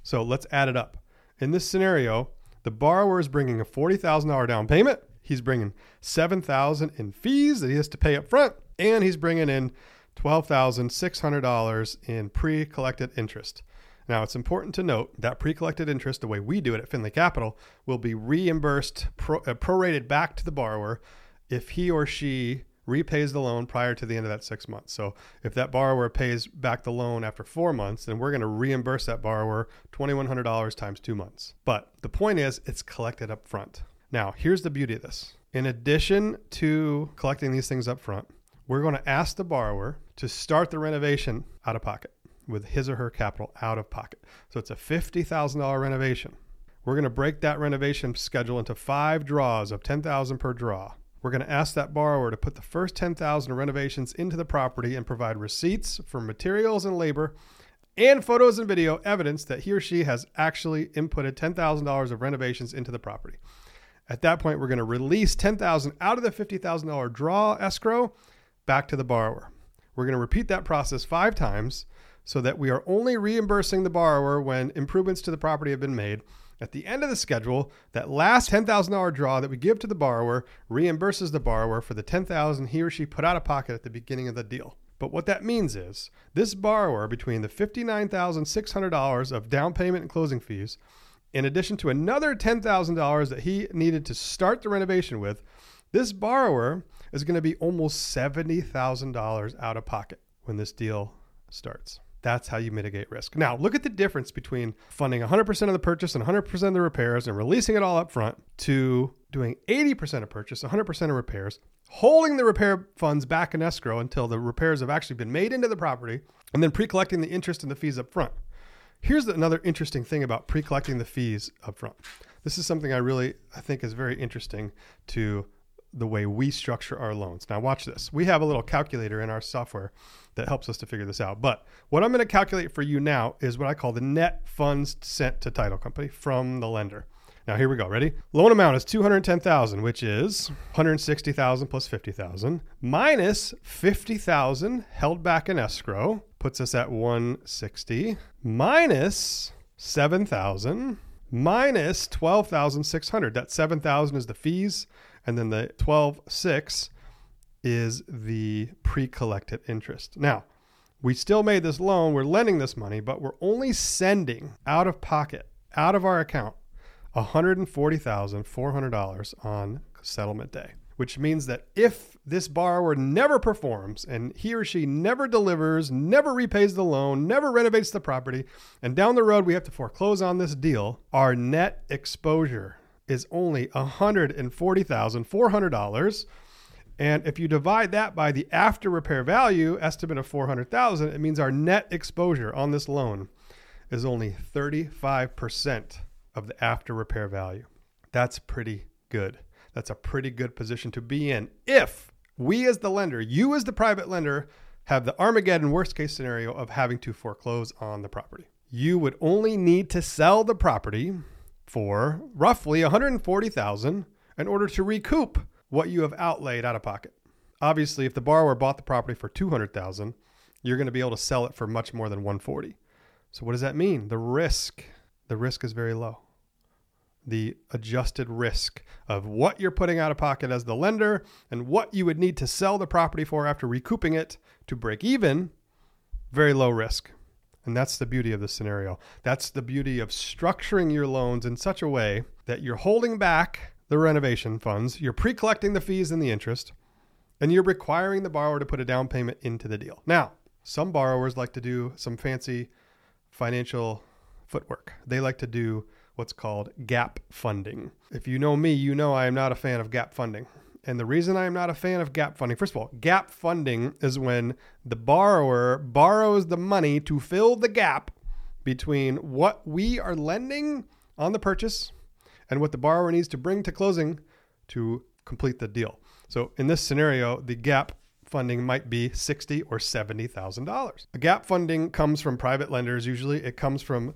So 0.01 0.21
let's 0.21 0.47
add 0.51 0.67
it 0.67 0.75
up. 0.75 0.97
In 1.39 1.51
this 1.51 1.67
scenario, 1.67 2.29
the 2.63 2.71
borrower 2.71 3.19
is 3.19 3.27
bringing 3.27 3.61
a 3.61 3.65
$40,000 3.65 4.47
down 4.47 4.67
payment 4.67 4.99
He's 5.23 5.41
bringing 5.41 5.73
7000 6.01 6.91
in 6.97 7.11
fees 7.13 7.61
that 7.61 7.69
he 7.69 7.77
has 7.77 7.87
to 7.87 7.97
pay 7.97 8.15
up 8.15 8.27
front, 8.27 8.53
and 8.77 9.03
he's 9.03 9.17
bringing 9.17 9.49
in 9.49 9.71
$12,600 10.15 11.97
in 12.07 12.29
pre 12.29 12.65
collected 12.65 13.11
interest. 13.17 13.63
Now, 14.07 14.21
it's 14.21 14.35
important 14.35 14.75
to 14.75 14.83
note 14.83 15.13
that 15.19 15.39
pre 15.39 15.53
collected 15.53 15.89
interest, 15.89 16.21
the 16.21 16.27
way 16.27 16.39
we 16.39 16.61
do 16.61 16.75
it 16.75 16.81
at 16.81 16.89
Finley 16.89 17.09
Capital, 17.09 17.57
will 17.85 17.97
be 17.97 18.13
reimbursed, 18.13 19.07
pro, 19.17 19.39
uh, 19.39 19.53
prorated 19.53 20.07
back 20.07 20.35
to 20.35 20.45
the 20.45 20.51
borrower 20.51 21.01
if 21.49 21.71
he 21.71 21.89
or 21.89 22.05
she 22.05 22.63
repays 22.85 23.31
the 23.31 23.39
loan 23.39 23.65
prior 23.65 23.95
to 23.95 24.05
the 24.05 24.17
end 24.17 24.25
of 24.25 24.29
that 24.29 24.43
six 24.43 24.67
months. 24.67 24.91
So, 24.91 25.15
if 25.41 25.53
that 25.53 25.71
borrower 25.71 26.09
pays 26.09 26.47
back 26.47 26.83
the 26.83 26.91
loan 26.91 27.23
after 27.23 27.43
four 27.43 27.71
months, 27.71 28.05
then 28.05 28.19
we're 28.19 28.31
going 28.31 28.41
to 28.41 28.47
reimburse 28.47 29.05
that 29.05 29.21
borrower 29.21 29.69
$2,100 29.93 30.75
times 30.75 30.99
two 30.99 31.15
months. 31.15 31.53
But 31.63 31.93
the 32.01 32.09
point 32.09 32.39
is, 32.39 32.59
it's 32.65 32.81
collected 32.81 33.31
up 33.31 33.47
front. 33.47 33.83
Now, 34.13 34.31
here's 34.37 34.61
the 34.61 34.69
beauty 34.69 34.93
of 34.93 35.01
this. 35.01 35.33
In 35.53 35.65
addition 35.65 36.37
to 36.51 37.09
collecting 37.15 37.51
these 37.51 37.67
things 37.67 37.87
up 37.87 37.99
front, 37.99 38.27
we're 38.67 38.83
going 38.83 38.93
to 38.93 39.09
ask 39.09 39.35
the 39.35 39.43
borrower 39.43 39.97
to 40.17 40.29
start 40.29 40.69
the 40.69 40.77
renovation 40.77 41.45
out 41.65 41.75
of 41.75 41.81
pocket 41.81 42.13
with 42.47 42.63
his 42.63 42.87
or 42.87 42.95
her 42.97 43.09
capital 43.09 43.51
out 43.63 43.79
of 43.79 43.89
pocket. 43.89 44.23
So 44.49 44.59
it's 44.59 44.69
a 44.69 44.75
$50,000 44.75 45.81
renovation. 45.81 46.35
We're 46.85 46.93
going 46.93 47.05
to 47.05 47.09
break 47.09 47.41
that 47.41 47.57
renovation 47.57 48.13
schedule 48.13 48.59
into 48.59 48.75
five 48.75 49.25
draws 49.25 49.71
of 49.71 49.81
10,000 49.81 50.37
per 50.37 50.53
draw. 50.53 50.93
We're 51.23 51.31
going 51.31 51.41
to 51.41 51.51
ask 51.51 51.73
that 51.73 51.91
borrower 51.91 52.29
to 52.29 52.37
put 52.37 52.53
the 52.53 52.61
first 52.61 52.95
10,000 52.95 53.51
renovations 53.51 54.13
into 54.13 54.37
the 54.37 54.45
property 54.45 54.95
and 54.95 55.07
provide 55.07 55.37
receipts 55.37 55.99
for 56.05 56.21
materials 56.21 56.85
and 56.85 56.99
labor 56.99 57.35
and 57.97 58.23
photos 58.23 58.59
and 58.59 58.67
video 58.67 58.97
evidence 58.97 59.43
that 59.45 59.61
he 59.61 59.71
or 59.71 59.79
she 59.79 60.03
has 60.03 60.27
actually 60.37 60.87
inputted 60.89 61.31
$10,000 61.31 62.11
of 62.11 62.21
renovations 62.21 62.75
into 62.75 62.91
the 62.91 62.99
property. 62.99 63.37
At 64.09 64.21
that 64.21 64.39
point, 64.39 64.59
we're 64.59 64.67
going 64.67 64.77
to 64.77 64.83
release 64.83 65.35
10,000 65.35 65.93
out 66.01 66.17
of 66.17 66.23
the 66.23 66.31
$50,000 66.31 67.13
draw 67.13 67.53
escrow 67.55 68.13
back 68.65 68.87
to 68.89 68.95
the 68.95 69.03
borrower. 69.03 69.51
We're 69.95 70.05
going 70.05 70.13
to 70.13 70.19
repeat 70.19 70.47
that 70.49 70.65
process 70.65 71.05
five 71.05 71.35
times 71.35 71.85
so 72.25 72.41
that 72.41 72.57
we 72.57 72.69
are 72.69 72.83
only 72.85 73.17
reimbursing 73.17 73.83
the 73.83 73.89
borrower 73.89 74.41
when 74.41 74.71
improvements 74.75 75.21
to 75.21 75.31
the 75.31 75.37
property 75.37 75.71
have 75.71 75.79
been 75.79 75.95
made. 75.95 76.21
At 76.61 76.71
the 76.71 76.85
end 76.85 77.03
of 77.03 77.09
the 77.09 77.15
schedule, 77.15 77.71
that 77.91 78.09
last 78.09 78.49
$10,000 78.49 79.13
draw 79.13 79.39
that 79.39 79.49
we 79.49 79.57
give 79.57 79.79
to 79.79 79.87
the 79.87 79.95
borrower 79.95 80.45
reimburses 80.69 81.31
the 81.31 81.39
borrower 81.39 81.81
for 81.81 81.93
the 81.93 82.03
10,000 82.03 82.67
he 82.67 82.81
or 82.81 82.89
she 82.89 83.05
put 83.05 83.25
out 83.25 83.35
of 83.35 83.43
pocket 83.43 83.73
at 83.73 83.83
the 83.83 83.89
beginning 83.89 84.27
of 84.27 84.35
the 84.35 84.43
deal. 84.43 84.77
But 84.99 85.11
what 85.11 85.25
that 85.25 85.43
means 85.43 85.75
is 85.75 86.09
this 86.33 86.55
borrower 86.55 87.07
between 87.09 87.41
the 87.41 87.49
$59,600 87.49 89.31
of 89.31 89.49
down 89.49 89.73
payment 89.73 90.03
and 90.03 90.09
closing 90.09 90.39
fees 90.39 90.77
in 91.33 91.45
addition 91.45 91.77
to 91.77 91.89
another 91.89 92.35
$10,000 92.35 93.29
that 93.29 93.39
he 93.39 93.67
needed 93.73 94.05
to 94.05 94.13
start 94.13 94.61
the 94.61 94.69
renovation 94.69 95.19
with, 95.19 95.43
this 95.91 96.13
borrower 96.13 96.85
is 97.11 97.23
going 97.23 97.35
to 97.35 97.41
be 97.41 97.55
almost 97.55 98.15
$70,000 98.15 99.55
out 99.59 99.77
of 99.77 99.85
pocket 99.85 100.19
when 100.43 100.57
this 100.57 100.71
deal 100.71 101.13
starts. 101.49 101.99
That's 102.21 102.47
how 102.47 102.57
you 102.57 102.71
mitigate 102.71 103.11
risk. 103.11 103.35
Now, 103.35 103.57
look 103.57 103.75
at 103.75 103.83
the 103.83 103.89
difference 103.89 104.31
between 104.31 104.75
funding 104.89 105.21
100% 105.21 105.67
of 105.67 105.73
the 105.73 105.79
purchase 105.79 106.15
and 106.15 106.23
100% 106.23 106.67
of 106.67 106.73
the 106.73 106.81
repairs 106.81 107.27
and 107.27 107.35
releasing 107.35 107.75
it 107.75 107.83
all 107.83 107.97
up 107.97 108.11
front 108.11 108.41
to 108.59 109.13
doing 109.31 109.57
80% 109.67 110.23
of 110.23 110.29
purchase, 110.29 110.63
100% 110.63 111.01
of 111.01 111.09
repairs, 111.09 111.59
holding 111.89 112.37
the 112.37 112.45
repair 112.45 112.87
funds 112.95 113.25
back 113.25 113.53
in 113.53 113.61
escrow 113.61 113.99
until 113.99 114.27
the 114.27 114.39
repairs 114.39 114.79
have 114.79 114.89
actually 114.89 115.17
been 115.17 115.31
made 115.31 115.51
into 115.51 115.67
the 115.67 115.75
property, 115.75 116.21
and 116.53 116.63
then 116.63 116.71
pre 116.71 116.87
collecting 116.87 117.19
the 117.19 117.29
interest 117.29 117.61
and 117.61 117.71
the 117.71 117.75
fees 117.75 117.99
up 117.99 118.11
front. 118.11 118.31
Here's 119.03 119.27
another 119.27 119.59
interesting 119.65 120.05
thing 120.05 120.23
about 120.23 120.47
pre-collecting 120.47 120.97
the 120.97 121.03
fees 121.03 121.51
up 121.67 121.77
front. 121.77 121.97
This 122.45 122.57
is 122.57 122.65
something 122.65 122.93
I 122.93 122.97
really 122.97 123.33
I 123.53 123.59
think 123.59 123.83
is 123.83 123.91
very 123.91 124.15
interesting 124.15 124.71
to 125.07 125.45
the 125.93 126.07
way 126.07 126.25
we 126.25 126.49
structure 126.49 126.97
our 126.97 127.13
loans. 127.13 127.45
Now 127.49 127.59
watch 127.59 127.83
this. 127.83 128.13
We 128.13 128.23
have 128.25 128.41
a 128.41 128.45
little 128.45 128.63
calculator 128.63 129.19
in 129.19 129.29
our 129.29 129.41
software 129.41 129.91
that 130.35 130.47
helps 130.47 130.69
us 130.69 130.77
to 130.77 130.85
figure 130.85 131.05
this 131.05 131.19
out. 131.19 131.41
But 131.41 131.65
what 131.89 132.01
I'm 132.01 132.13
going 132.13 132.25
to 132.25 132.25
calculate 132.25 132.71
for 132.71 132.81
you 132.81 133.01
now 133.01 133.35
is 133.41 133.57
what 133.57 133.67
I 133.67 133.73
call 133.73 133.91
the 133.91 133.99
net 133.99 134.43
funds 134.45 134.95
sent 135.01 135.41
to 135.41 135.51
title 135.51 135.77
company 135.77 136.07
from 136.07 136.61
the 136.61 136.69
lender. 136.69 137.05
Now 137.45 137.57
here 137.57 137.67
we 137.67 137.75
go. 137.75 137.87
Ready? 137.87 138.13
Loan 138.31 138.51
amount 138.53 138.77
is 138.77 138.85
210,000, 138.85 139.81
which 139.81 140.01
is 140.01 140.47
160,000 140.49 141.67
plus 141.67 141.87
50,000 141.87 142.61
minus 142.81 143.53
50,000 143.61 144.85
held 144.91 145.21
back 145.23 145.49
in 145.49 145.59
escrow 145.59 146.23
puts 146.39 146.61
us 146.61 146.73
at 146.73 146.89
160 146.89 148.17
minus 148.43 149.51
7,000 149.75 150.97
minus 151.31 152.07
12,600. 152.07 153.33
That 153.33 153.51
7,000 153.51 154.15
is 154.17 154.25
the 154.25 154.33
fees 154.33 154.87
and 155.25 155.37
then 155.37 155.49
the 155.49 155.71
12,6 155.77 156.89
is 157.61 158.03
the 158.07 158.69
pre-collected 158.83 159.61
interest. 159.67 160.15
Now, 160.17 160.43
We 161.01 161.13
still 161.13 161.43
made 161.43 161.63
this 161.63 161.81
loan, 161.81 162.13
we're 162.13 162.23
lending 162.23 162.59
this 162.59 162.77
money, 162.77 163.01
but 163.01 163.21
we're 163.21 163.35
only 163.41 163.73
sending 163.73 164.53
out 164.65 164.87
of 164.87 165.01
pocket, 165.01 165.49
out 165.75 165.95
of 165.95 166.05
our 166.05 166.21
account, 166.21 166.55
$140,400 167.15 169.45
on 169.45 169.81
settlement 170.01 170.51
day, 170.51 170.71
which 170.95 171.19
means 171.19 171.45
that 171.45 171.67
if 171.75 172.17
this 172.25 172.47
borrower 172.47 172.95
never 172.95 173.37
performs 173.39 174.05
and 174.05 174.35
he 174.35 174.53
or 174.53 174.65
she 174.65 174.85
never 174.85 175.27
delivers, 175.27 175.91
never 175.91 176.33
repays 176.33 176.75
the 176.75 176.83
loan, 176.83 177.27
never 177.27 177.51
renovates 177.51 177.91
the 177.91 177.99
property, 177.99 178.45
and 178.81 178.95
down 178.95 179.15
the 179.15 179.23
road 179.23 179.45
we 179.45 179.53
have 179.53 179.63
to 179.63 179.71
foreclose 179.71 180.21
on 180.21 180.37
this 180.37 180.55
deal, 180.55 181.01
our 181.11 181.35
net 181.35 181.83
exposure 181.89 182.77
is 183.07 183.27
only 183.31 183.67
$140,400. 183.67 186.25
And 186.99 187.27
if 187.27 187.39
you 187.39 187.47
divide 187.47 187.91
that 187.91 188.15
by 188.15 188.31
the 188.31 188.47
after 188.51 188.89
repair 188.89 189.23
value 189.23 189.77
estimate 189.81 190.17
of 190.17 190.27
400,000, 190.27 191.09
it 191.09 191.19
means 191.19 191.39
our 191.39 191.51
net 191.51 191.87
exposure 191.91 192.53
on 192.53 192.71
this 192.71 192.87
loan 192.87 193.29
is 193.89 194.05
only 194.05 194.35
35% 194.53 195.97
of 196.35 196.47
the 196.47 196.63
after 196.63 196.93
repair 196.93 197.27
value. 197.27 197.65
That's 198.11 198.39
pretty 198.39 198.85
good. 199.09 199.39
That's 199.73 199.89
a 199.89 199.95
pretty 199.95 200.29
good 200.29 200.55
position 200.55 200.91
to 200.91 201.01
be 201.01 201.31
in 201.31 201.49
if 201.65 202.11
we 202.37 202.67
as 202.67 202.79
the 202.79 202.89
lender, 202.89 203.21
you 203.21 203.55
as 203.55 203.63
the 203.63 203.73
private 203.73 204.09
lender, 204.09 204.49
have 204.85 205.05
the 205.05 205.19
Armageddon 205.19 205.71
worst 205.71 205.95
case 205.95 206.13
scenario 206.13 206.51
of 206.51 206.71
having 206.71 206.99
to 206.99 207.13
foreclose 207.13 207.71
on 207.79 208.01
the 208.01 208.09
property. 208.09 208.45
You 208.69 208.99
would 208.99 209.15
only 209.21 209.55
need 209.55 209.89
to 209.91 210.01
sell 210.01 210.43
the 210.43 210.55
property 210.55 211.13
for 211.65 212.21
roughly 212.35 212.81
140,000 212.81 214.05
in 214.37 214.47
order 214.47 214.67
to 214.67 214.83
recoup 214.83 215.39
what 215.69 215.89
you 215.89 216.01
have 216.01 216.13
outlaid 216.17 216.65
out 216.65 216.75
of 216.75 216.83
pocket. 216.83 217.13
Obviously, 217.61 218.05
if 218.05 218.13
the 218.13 218.21
borrower 218.21 218.55
bought 218.55 218.77
the 218.77 218.83
property 218.83 219.13
for 219.13 219.29
200,000, 219.29 220.13
you're 220.61 220.77
going 220.77 220.85
to 220.85 220.91
be 220.91 220.99
able 220.99 221.11
to 221.11 221.17
sell 221.17 221.45
it 221.45 221.55
for 221.55 221.65
much 221.65 221.93
more 221.93 222.09
than 222.09 222.19
140. 222.19 222.75
So 223.31 223.45
what 223.45 223.53
does 223.53 223.61
that 223.61 223.75
mean? 223.75 224.09
The 224.09 224.17
risk, 224.17 224.83
the 225.27 225.37
risk 225.37 225.63
is 225.63 225.73
very 225.73 225.93
low. 225.93 226.19
The 227.25 227.55
adjusted 227.71 228.29
risk 228.29 228.83
of 229.07 229.25
what 229.25 229.59
you're 229.59 229.71
putting 229.71 229.99
out 229.99 230.11
of 230.11 230.17
pocket 230.17 230.51
as 230.51 230.65
the 230.65 230.75
lender 230.75 231.23
and 231.49 231.67
what 231.67 231.93
you 231.93 232.05
would 232.05 232.19
need 232.19 232.35
to 232.37 232.47
sell 232.47 232.77
the 232.77 232.87
property 232.87 233.23
for 233.23 233.47
after 233.47 233.67
recouping 233.67 234.13
it 234.13 234.37
to 234.67 234.75
break 234.75 235.03
even, 235.03 235.51
very 236.31 236.53
low 236.53 236.69
risk. 236.69 237.11
And 237.65 237.77
that's 237.77 237.97
the 237.97 238.05
beauty 238.05 238.33
of 238.33 238.41
this 238.41 238.51
scenario. 238.51 238.99
That's 239.23 239.49
the 239.49 239.61
beauty 239.61 239.99
of 239.99 240.09
structuring 240.09 240.91
your 240.91 241.07
loans 241.07 241.45
in 241.45 241.55
such 241.55 241.81
a 241.81 241.87
way 241.87 242.23
that 242.45 242.61
you're 242.61 242.75
holding 242.75 243.17
back 243.17 243.73
the 243.89 243.97
renovation 243.97 244.59
funds, 244.59 244.99
you're 244.99 245.13
pre 245.13 245.33
collecting 245.33 245.73
the 245.73 245.81
fees 245.81 246.11
and 246.11 246.21
the 246.21 246.31
interest, 246.31 246.73
and 247.39 247.53
you're 247.53 247.63
requiring 247.63 248.23
the 248.23 248.29
borrower 248.29 248.59
to 248.59 248.65
put 248.65 248.79
a 248.79 248.85
down 248.85 249.07
payment 249.07 249.37
into 249.41 249.67
the 249.67 249.77
deal. 249.77 250.01
Now, 250.05 250.31
some 250.63 250.91
borrowers 250.91 251.37
like 251.37 251.53
to 251.53 251.61
do 251.61 251.93
some 251.95 252.17
fancy 252.17 252.69
financial 253.29 254.01
footwork. 254.47 254.93
They 255.05 255.19
like 255.19 255.37
to 255.39 255.47
do 255.47 255.85
what's 256.15 256.33
called 256.33 256.69
gap 256.85 257.19
funding. 257.29 257.91
If 258.11 258.27
you 258.27 258.37
know 258.37 258.55
me, 258.55 258.73
you 258.73 258.93
know 258.95 259.13
I 259.13 259.25
am 259.25 259.33
not 259.33 259.51
a 259.51 259.55
fan 259.55 259.79
of 259.79 259.89
gap 259.89 260.13
funding. 260.13 260.45
And 260.85 260.99
the 260.99 261.05
reason 261.05 261.37
I 261.37 261.45
am 261.45 261.53
not 261.53 261.69
a 261.69 261.73
fan 261.73 262.01
of 262.01 262.11
gap 262.11 262.37
funding, 262.37 262.57
first 262.57 262.73
of 262.73 262.77
all, 262.77 262.91
gap 262.99 263.31
funding 263.31 263.95
is 264.01 264.19
when 264.19 264.55
the 264.85 264.97
borrower 264.97 265.77
borrows 265.77 266.47
the 266.47 266.57
money 266.57 266.99
to 267.01 267.19
fill 267.19 267.55
the 267.55 267.69
gap 267.69 268.11
between 268.63 269.17
what 269.17 269.65
we 269.65 269.99
are 269.99 270.15
lending 270.15 270.85
on 271.17 271.31
the 271.31 271.39
purchase 271.39 271.91
and 272.49 272.59
what 272.59 272.71
the 272.71 272.77
borrower 272.77 273.11
needs 273.11 273.27
to 273.29 273.37
bring 273.37 273.63
to 273.63 273.71
closing 273.71 274.19
to 274.67 275.03
complete 275.25 275.59
the 275.59 275.67
deal. 275.67 275.99
So 276.27 276.51
in 276.57 276.67
this 276.67 276.81
scenario, 276.81 277.39
the 277.39 277.55
gap 277.55 277.93
funding 278.25 278.63
might 278.63 278.89
be 278.89 279.11
sixty 279.13 279.61
or 279.63 279.79
seventy 279.79 280.27
thousand 280.27 280.65
dollars. 280.65 281.07
A 281.13 281.17
gap 281.17 281.45
funding 281.45 281.91
comes 281.91 282.19
from 282.19 282.37
private 282.37 282.71
lenders. 282.71 283.05
Usually, 283.05 283.43
it 283.43 283.55
comes 283.55 283.81
from 283.81 284.15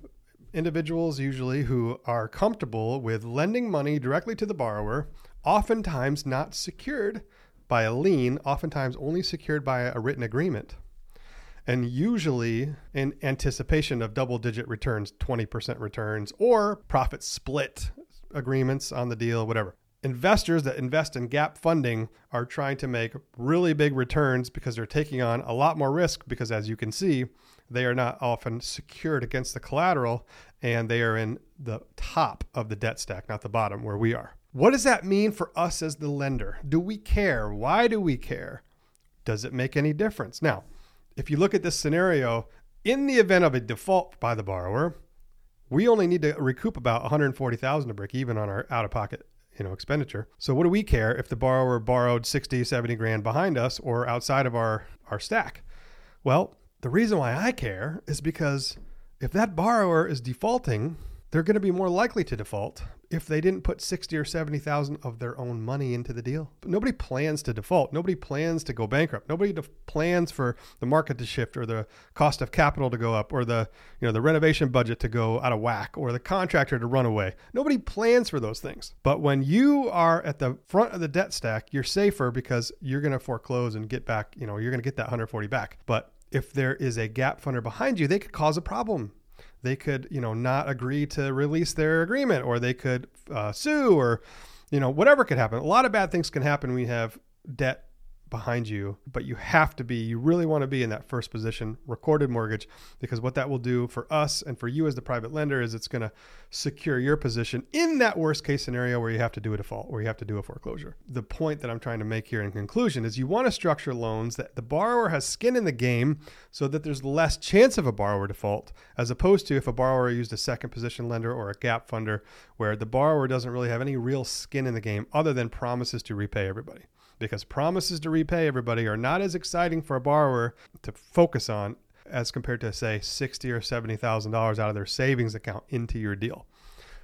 individuals 0.58 1.20
usually 1.20 1.62
who 1.62 2.00
are 2.04 2.26
comfortable 2.26 3.00
with 3.00 3.22
lending 3.22 3.70
money 3.70 4.00
directly 4.00 4.34
to 4.34 4.44
the 4.44 4.52
borrower 4.52 5.08
oftentimes 5.44 6.26
not 6.26 6.52
secured 6.52 7.22
by 7.68 7.82
a 7.82 7.94
lien, 7.94 8.38
oftentimes 8.44 8.96
only 8.96 9.22
secured 9.22 9.64
by 9.64 9.82
a 9.82 10.00
written 10.00 10.24
agreement. 10.24 10.74
And 11.64 11.86
usually 11.86 12.74
in 12.92 13.14
anticipation 13.22 14.02
of 14.02 14.14
double 14.14 14.38
digit 14.38 14.66
returns, 14.66 15.12
20% 15.12 15.78
returns, 15.78 16.32
or 16.38 16.76
profit 16.88 17.22
split 17.22 17.92
agreements 18.34 18.90
on 18.90 19.10
the 19.10 19.16
deal, 19.16 19.46
whatever. 19.46 19.76
Investors 20.02 20.64
that 20.64 20.76
invest 20.76 21.14
in 21.14 21.28
gap 21.28 21.58
funding 21.58 22.08
are 22.32 22.44
trying 22.44 22.76
to 22.78 22.88
make 22.88 23.12
really 23.36 23.74
big 23.74 23.94
returns 23.94 24.50
because 24.50 24.76
they're 24.76 24.86
taking 24.86 25.22
on 25.22 25.40
a 25.42 25.52
lot 25.52 25.78
more 25.78 25.92
risk 25.92 26.24
because, 26.26 26.50
as 26.50 26.68
you 26.68 26.76
can 26.76 26.90
see, 26.90 27.26
they 27.70 27.84
are 27.84 27.94
not 27.94 28.16
often 28.20 28.60
secured 28.60 29.22
against 29.22 29.54
the 29.54 29.60
collateral 29.60 30.26
and 30.62 30.88
they 30.88 31.02
are 31.02 31.16
in 31.16 31.38
the 31.58 31.80
top 31.96 32.44
of 32.54 32.68
the 32.68 32.76
debt 32.76 32.98
stack, 33.00 33.28
not 33.28 33.42
the 33.42 33.48
bottom 33.48 33.82
where 33.82 33.96
we 33.96 34.14
are. 34.14 34.36
What 34.52 34.70
does 34.70 34.84
that 34.84 35.04
mean 35.04 35.32
for 35.32 35.52
us 35.54 35.82
as 35.82 35.96
the 35.96 36.08
lender? 36.08 36.58
Do 36.66 36.80
we 36.80 36.96
care? 36.96 37.52
Why 37.52 37.86
do 37.86 38.00
we 38.00 38.16
care? 38.16 38.62
Does 39.24 39.44
it 39.44 39.52
make 39.52 39.76
any 39.76 39.92
difference? 39.92 40.40
Now, 40.40 40.64
if 41.16 41.30
you 41.30 41.36
look 41.36 41.54
at 41.54 41.62
this 41.62 41.76
scenario, 41.76 42.48
in 42.84 43.06
the 43.06 43.16
event 43.16 43.44
of 43.44 43.54
a 43.54 43.60
default 43.60 44.18
by 44.20 44.34
the 44.34 44.42
borrower, 44.42 44.96
we 45.68 45.86
only 45.86 46.06
need 46.06 46.22
to 46.22 46.34
recoup 46.38 46.76
about 46.76 47.02
140,000 47.02 47.88
to 47.88 47.94
break 47.94 48.14
even 48.14 48.38
on 48.38 48.48
our 48.48 48.66
out-of-pocket, 48.70 49.26
you 49.58 49.64
know, 49.64 49.72
expenditure. 49.72 50.28
So 50.38 50.54
what 50.54 50.62
do 50.62 50.70
we 50.70 50.82
care 50.82 51.14
if 51.14 51.28
the 51.28 51.36
borrower 51.36 51.78
borrowed 51.78 52.24
60, 52.24 52.64
70 52.64 52.96
grand 52.96 53.22
behind 53.22 53.58
us 53.58 53.78
or 53.80 54.08
outside 54.08 54.46
of 54.46 54.54
our 54.54 54.86
our 55.10 55.20
stack? 55.20 55.62
Well, 56.24 56.56
the 56.80 56.90
reason 56.90 57.18
why 57.18 57.36
I 57.36 57.52
care 57.52 58.02
is 58.06 58.20
because 58.20 58.76
if 59.20 59.32
that 59.32 59.56
borrower 59.56 60.06
is 60.06 60.20
defaulting, 60.20 60.96
they're 61.30 61.42
going 61.42 61.54
to 61.54 61.60
be 61.60 61.70
more 61.70 61.88
likely 61.88 62.24
to 62.24 62.36
default 62.36 62.82
if 63.10 63.26
they 63.26 63.40
didn't 63.40 63.62
put 63.62 63.80
60 63.80 64.16
or 64.16 64.24
70,000 64.24 64.98
of 65.02 65.18
their 65.18 65.38
own 65.38 65.62
money 65.62 65.94
into 65.94 66.12
the 66.12 66.20
deal. 66.20 66.50
But 66.60 66.70
nobody 66.70 66.92
plans 66.92 67.42
to 67.44 67.54
default. 67.54 67.92
Nobody 67.92 68.14
plans 68.14 68.62
to 68.64 68.72
go 68.72 68.86
bankrupt. 68.86 69.28
Nobody 69.28 69.52
def- 69.52 69.70
plans 69.86 70.30
for 70.30 70.56
the 70.80 70.86
market 70.86 71.16
to 71.18 71.26
shift 71.26 71.56
or 71.56 71.64
the 71.64 71.86
cost 72.14 72.42
of 72.42 72.52
capital 72.52 72.90
to 72.90 72.98
go 72.98 73.14
up 73.14 73.32
or 73.32 73.44
the, 73.44 73.68
you 74.00 74.06
know, 74.06 74.12
the 74.12 74.20
renovation 74.20 74.68
budget 74.68 75.00
to 75.00 75.08
go 75.08 75.40
out 75.40 75.52
of 75.52 75.60
whack 75.60 75.96
or 75.96 76.12
the 76.12 76.18
contractor 76.18 76.78
to 76.78 76.86
run 76.86 77.06
away. 77.06 77.34
Nobody 77.54 77.78
plans 77.78 78.28
for 78.28 78.40
those 78.40 78.60
things. 78.60 78.94
But 79.02 79.20
when 79.20 79.42
you 79.42 79.88
are 79.90 80.22
at 80.22 80.38
the 80.38 80.58
front 80.66 80.92
of 80.92 81.00
the 81.00 81.08
debt 81.08 81.32
stack, 81.32 81.72
you're 81.72 81.82
safer 81.82 82.30
because 82.30 82.72
you're 82.80 83.00
going 83.00 83.12
to 83.12 83.18
foreclose 83.18 83.74
and 83.74 83.88
get 83.88 84.04
back, 84.04 84.34
you 84.36 84.46
know, 84.46 84.58
you're 84.58 84.70
going 84.70 84.80
to 84.80 84.84
get 84.84 84.96
that 84.96 85.04
140 85.04 85.46
back. 85.46 85.78
But 85.86 86.12
if 86.30 86.52
there 86.52 86.74
is 86.74 86.96
a 86.96 87.08
gap 87.08 87.40
funder 87.40 87.62
behind 87.62 87.98
you, 87.98 88.06
they 88.06 88.18
could 88.18 88.32
cause 88.32 88.56
a 88.56 88.62
problem 88.62 89.12
they 89.62 89.76
could, 89.76 90.06
you 90.10 90.20
know, 90.20 90.34
not 90.34 90.68
agree 90.68 91.06
to 91.06 91.32
release 91.32 91.72
their 91.72 92.02
agreement 92.02 92.44
or 92.44 92.58
they 92.58 92.74
could 92.74 93.08
uh, 93.30 93.52
sue 93.52 93.98
or, 93.98 94.22
you 94.70 94.80
know, 94.80 94.90
whatever 94.90 95.24
could 95.24 95.38
happen. 95.38 95.58
A 95.58 95.64
lot 95.64 95.84
of 95.84 95.92
bad 95.92 96.10
things 96.10 96.30
can 96.30 96.42
happen 96.42 96.70
when 96.70 96.80
you 96.80 96.86
have 96.86 97.18
debt 97.54 97.87
behind 98.30 98.68
you, 98.68 98.96
but 99.10 99.24
you 99.24 99.34
have 99.34 99.74
to 99.76 99.84
be, 99.84 99.96
you 99.96 100.18
really 100.18 100.46
want 100.46 100.62
to 100.62 100.66
be 100.66 100.82
in 100.82 100.90
that 100.90 101.08
first 101.08 101.30
position, 101.30 101.78
recorded 101.86 102.30
mortgage, 102.30 102.68
because 102.98 103.20
what 103.20 103.34
that 103.34 103.48
will 103.48 103.58
do 103.58 103.86
for 103.88 104.06
us 104.12 104.42
and 104.42 104.58
for 104.58 104.68
you 104.68 104.86
as 104.86 104.94
the 104.94 105.02
private 105.02 105.32
lender 105.32 105.60
is 105.62 105.74
it's 105.74 105.88
going 105.88 106.02
to 106.02 106.12
secure 106.50 106.98
your 106.98 107.16
position 107.16 107.64
in 107.72 107.98
that 107.98 108.16
worst 108.16 108.44
case 108.44 108.64
scenario 108.64 109.00
where 109.00 109.10
you 109.10 109.18
have 109.18 109.32
to 109.32 109.40
do 109.40 109.54
a 109.54 109.56
default, 109.56 109.90
where 109.90 110.00
you 110.00 110.06
have 110.06 110.16
to 110.16 110.24
do 110.24 110.38
a 110.38 110.42
foreclosure. 110.42 110.96
The 111.08 111.22
point 111.22 111.60
that 111.60 111.70
I'm 111.70 111.80
trying 111.80 111.98
to 111.98 112.04
make 112.04 112.28
here 112.28 112.42
in 112.42 112.52
conclusion 112.52 113.04
is 113.04 113.18
you 113.18 113.26
want 113.26 113.46
to 113.46 113.52
structure 113.52 113.94
loans 113.94 114.36
that 114.36 114.56
the 114.56 114.62
borrower 114.62 115.08
has 115.08 115.24
skin 115.24 115.56
in 115.56 115.64
the 115.64 115.72
game 115.72 116.18
so 116.50 116.68
that 116.68 116.82
there's 116.82 117.04
less 117.04 117.36
chance 117.36 117.78
of 117.78 117.86
a 117.86 117.92
borrower 117.92 118.26
default, 118.26 118.72
as 118.96 119.10
opposed 119.10 119.46
to 119.46 119.56
if 119.56 119.66
a 119.66 119.72
borrower 119.72 120.10
used 120.10 120.32
a 120.32 120.36
second 120.36 120.70
position 120.70 121.08
lender 121.08 121.32
or 121.32 121.50
a 121.50 121.54
gap 121.54 121.90
funder 121.90 122.20
where 122.56 122.76
the 122.76 122.86
borrower 122.86 123.28
doesn't 123.28 123.50
really 123.50 123.68
have 123.68 123.80
any 123.80 123.96
real 123.96 124.24
skin 124.24 124.66
in 124.66 124.74
the 124.74 124.80
game 124.80 125.06
other 125.12 125.32
than 125.32 125.48
promises 125.48 126.02
to 126.02 126.14
repay 126.14 126.46
everybody 126.46 126.82
because 127.18 127.44
promises 127.44 128.00
to 128.00 128.10
repay 128.10 128.46
everybody 128.46 128.86
are 128.86 128.96
not 128.96 129.20
as 129.20 129.34
exciting 129.34 129.82
for 129.82 129.96
a 129.96 130.00
borrower 130.00 130.54
to 130.82 130.92
focus 130.92 131.48
on 131.48 131.76
as 132.06 132.30
compared 132.30 132.60
to 132.60 132.72
say 132.72 133.00
sixty 133.00 133.50
or 133.50 133.60
seventy 133.60 133.96
thousand 133.96 134.32
dollars 134.32 134.58
out 134.58 134.68
of 134.68 134.74
their 134.74 134.86
savings 134.86 135.34
account 135.34 135.64
into 135.68 135.98
your 135.98 136.16
deal. 136.16 136.46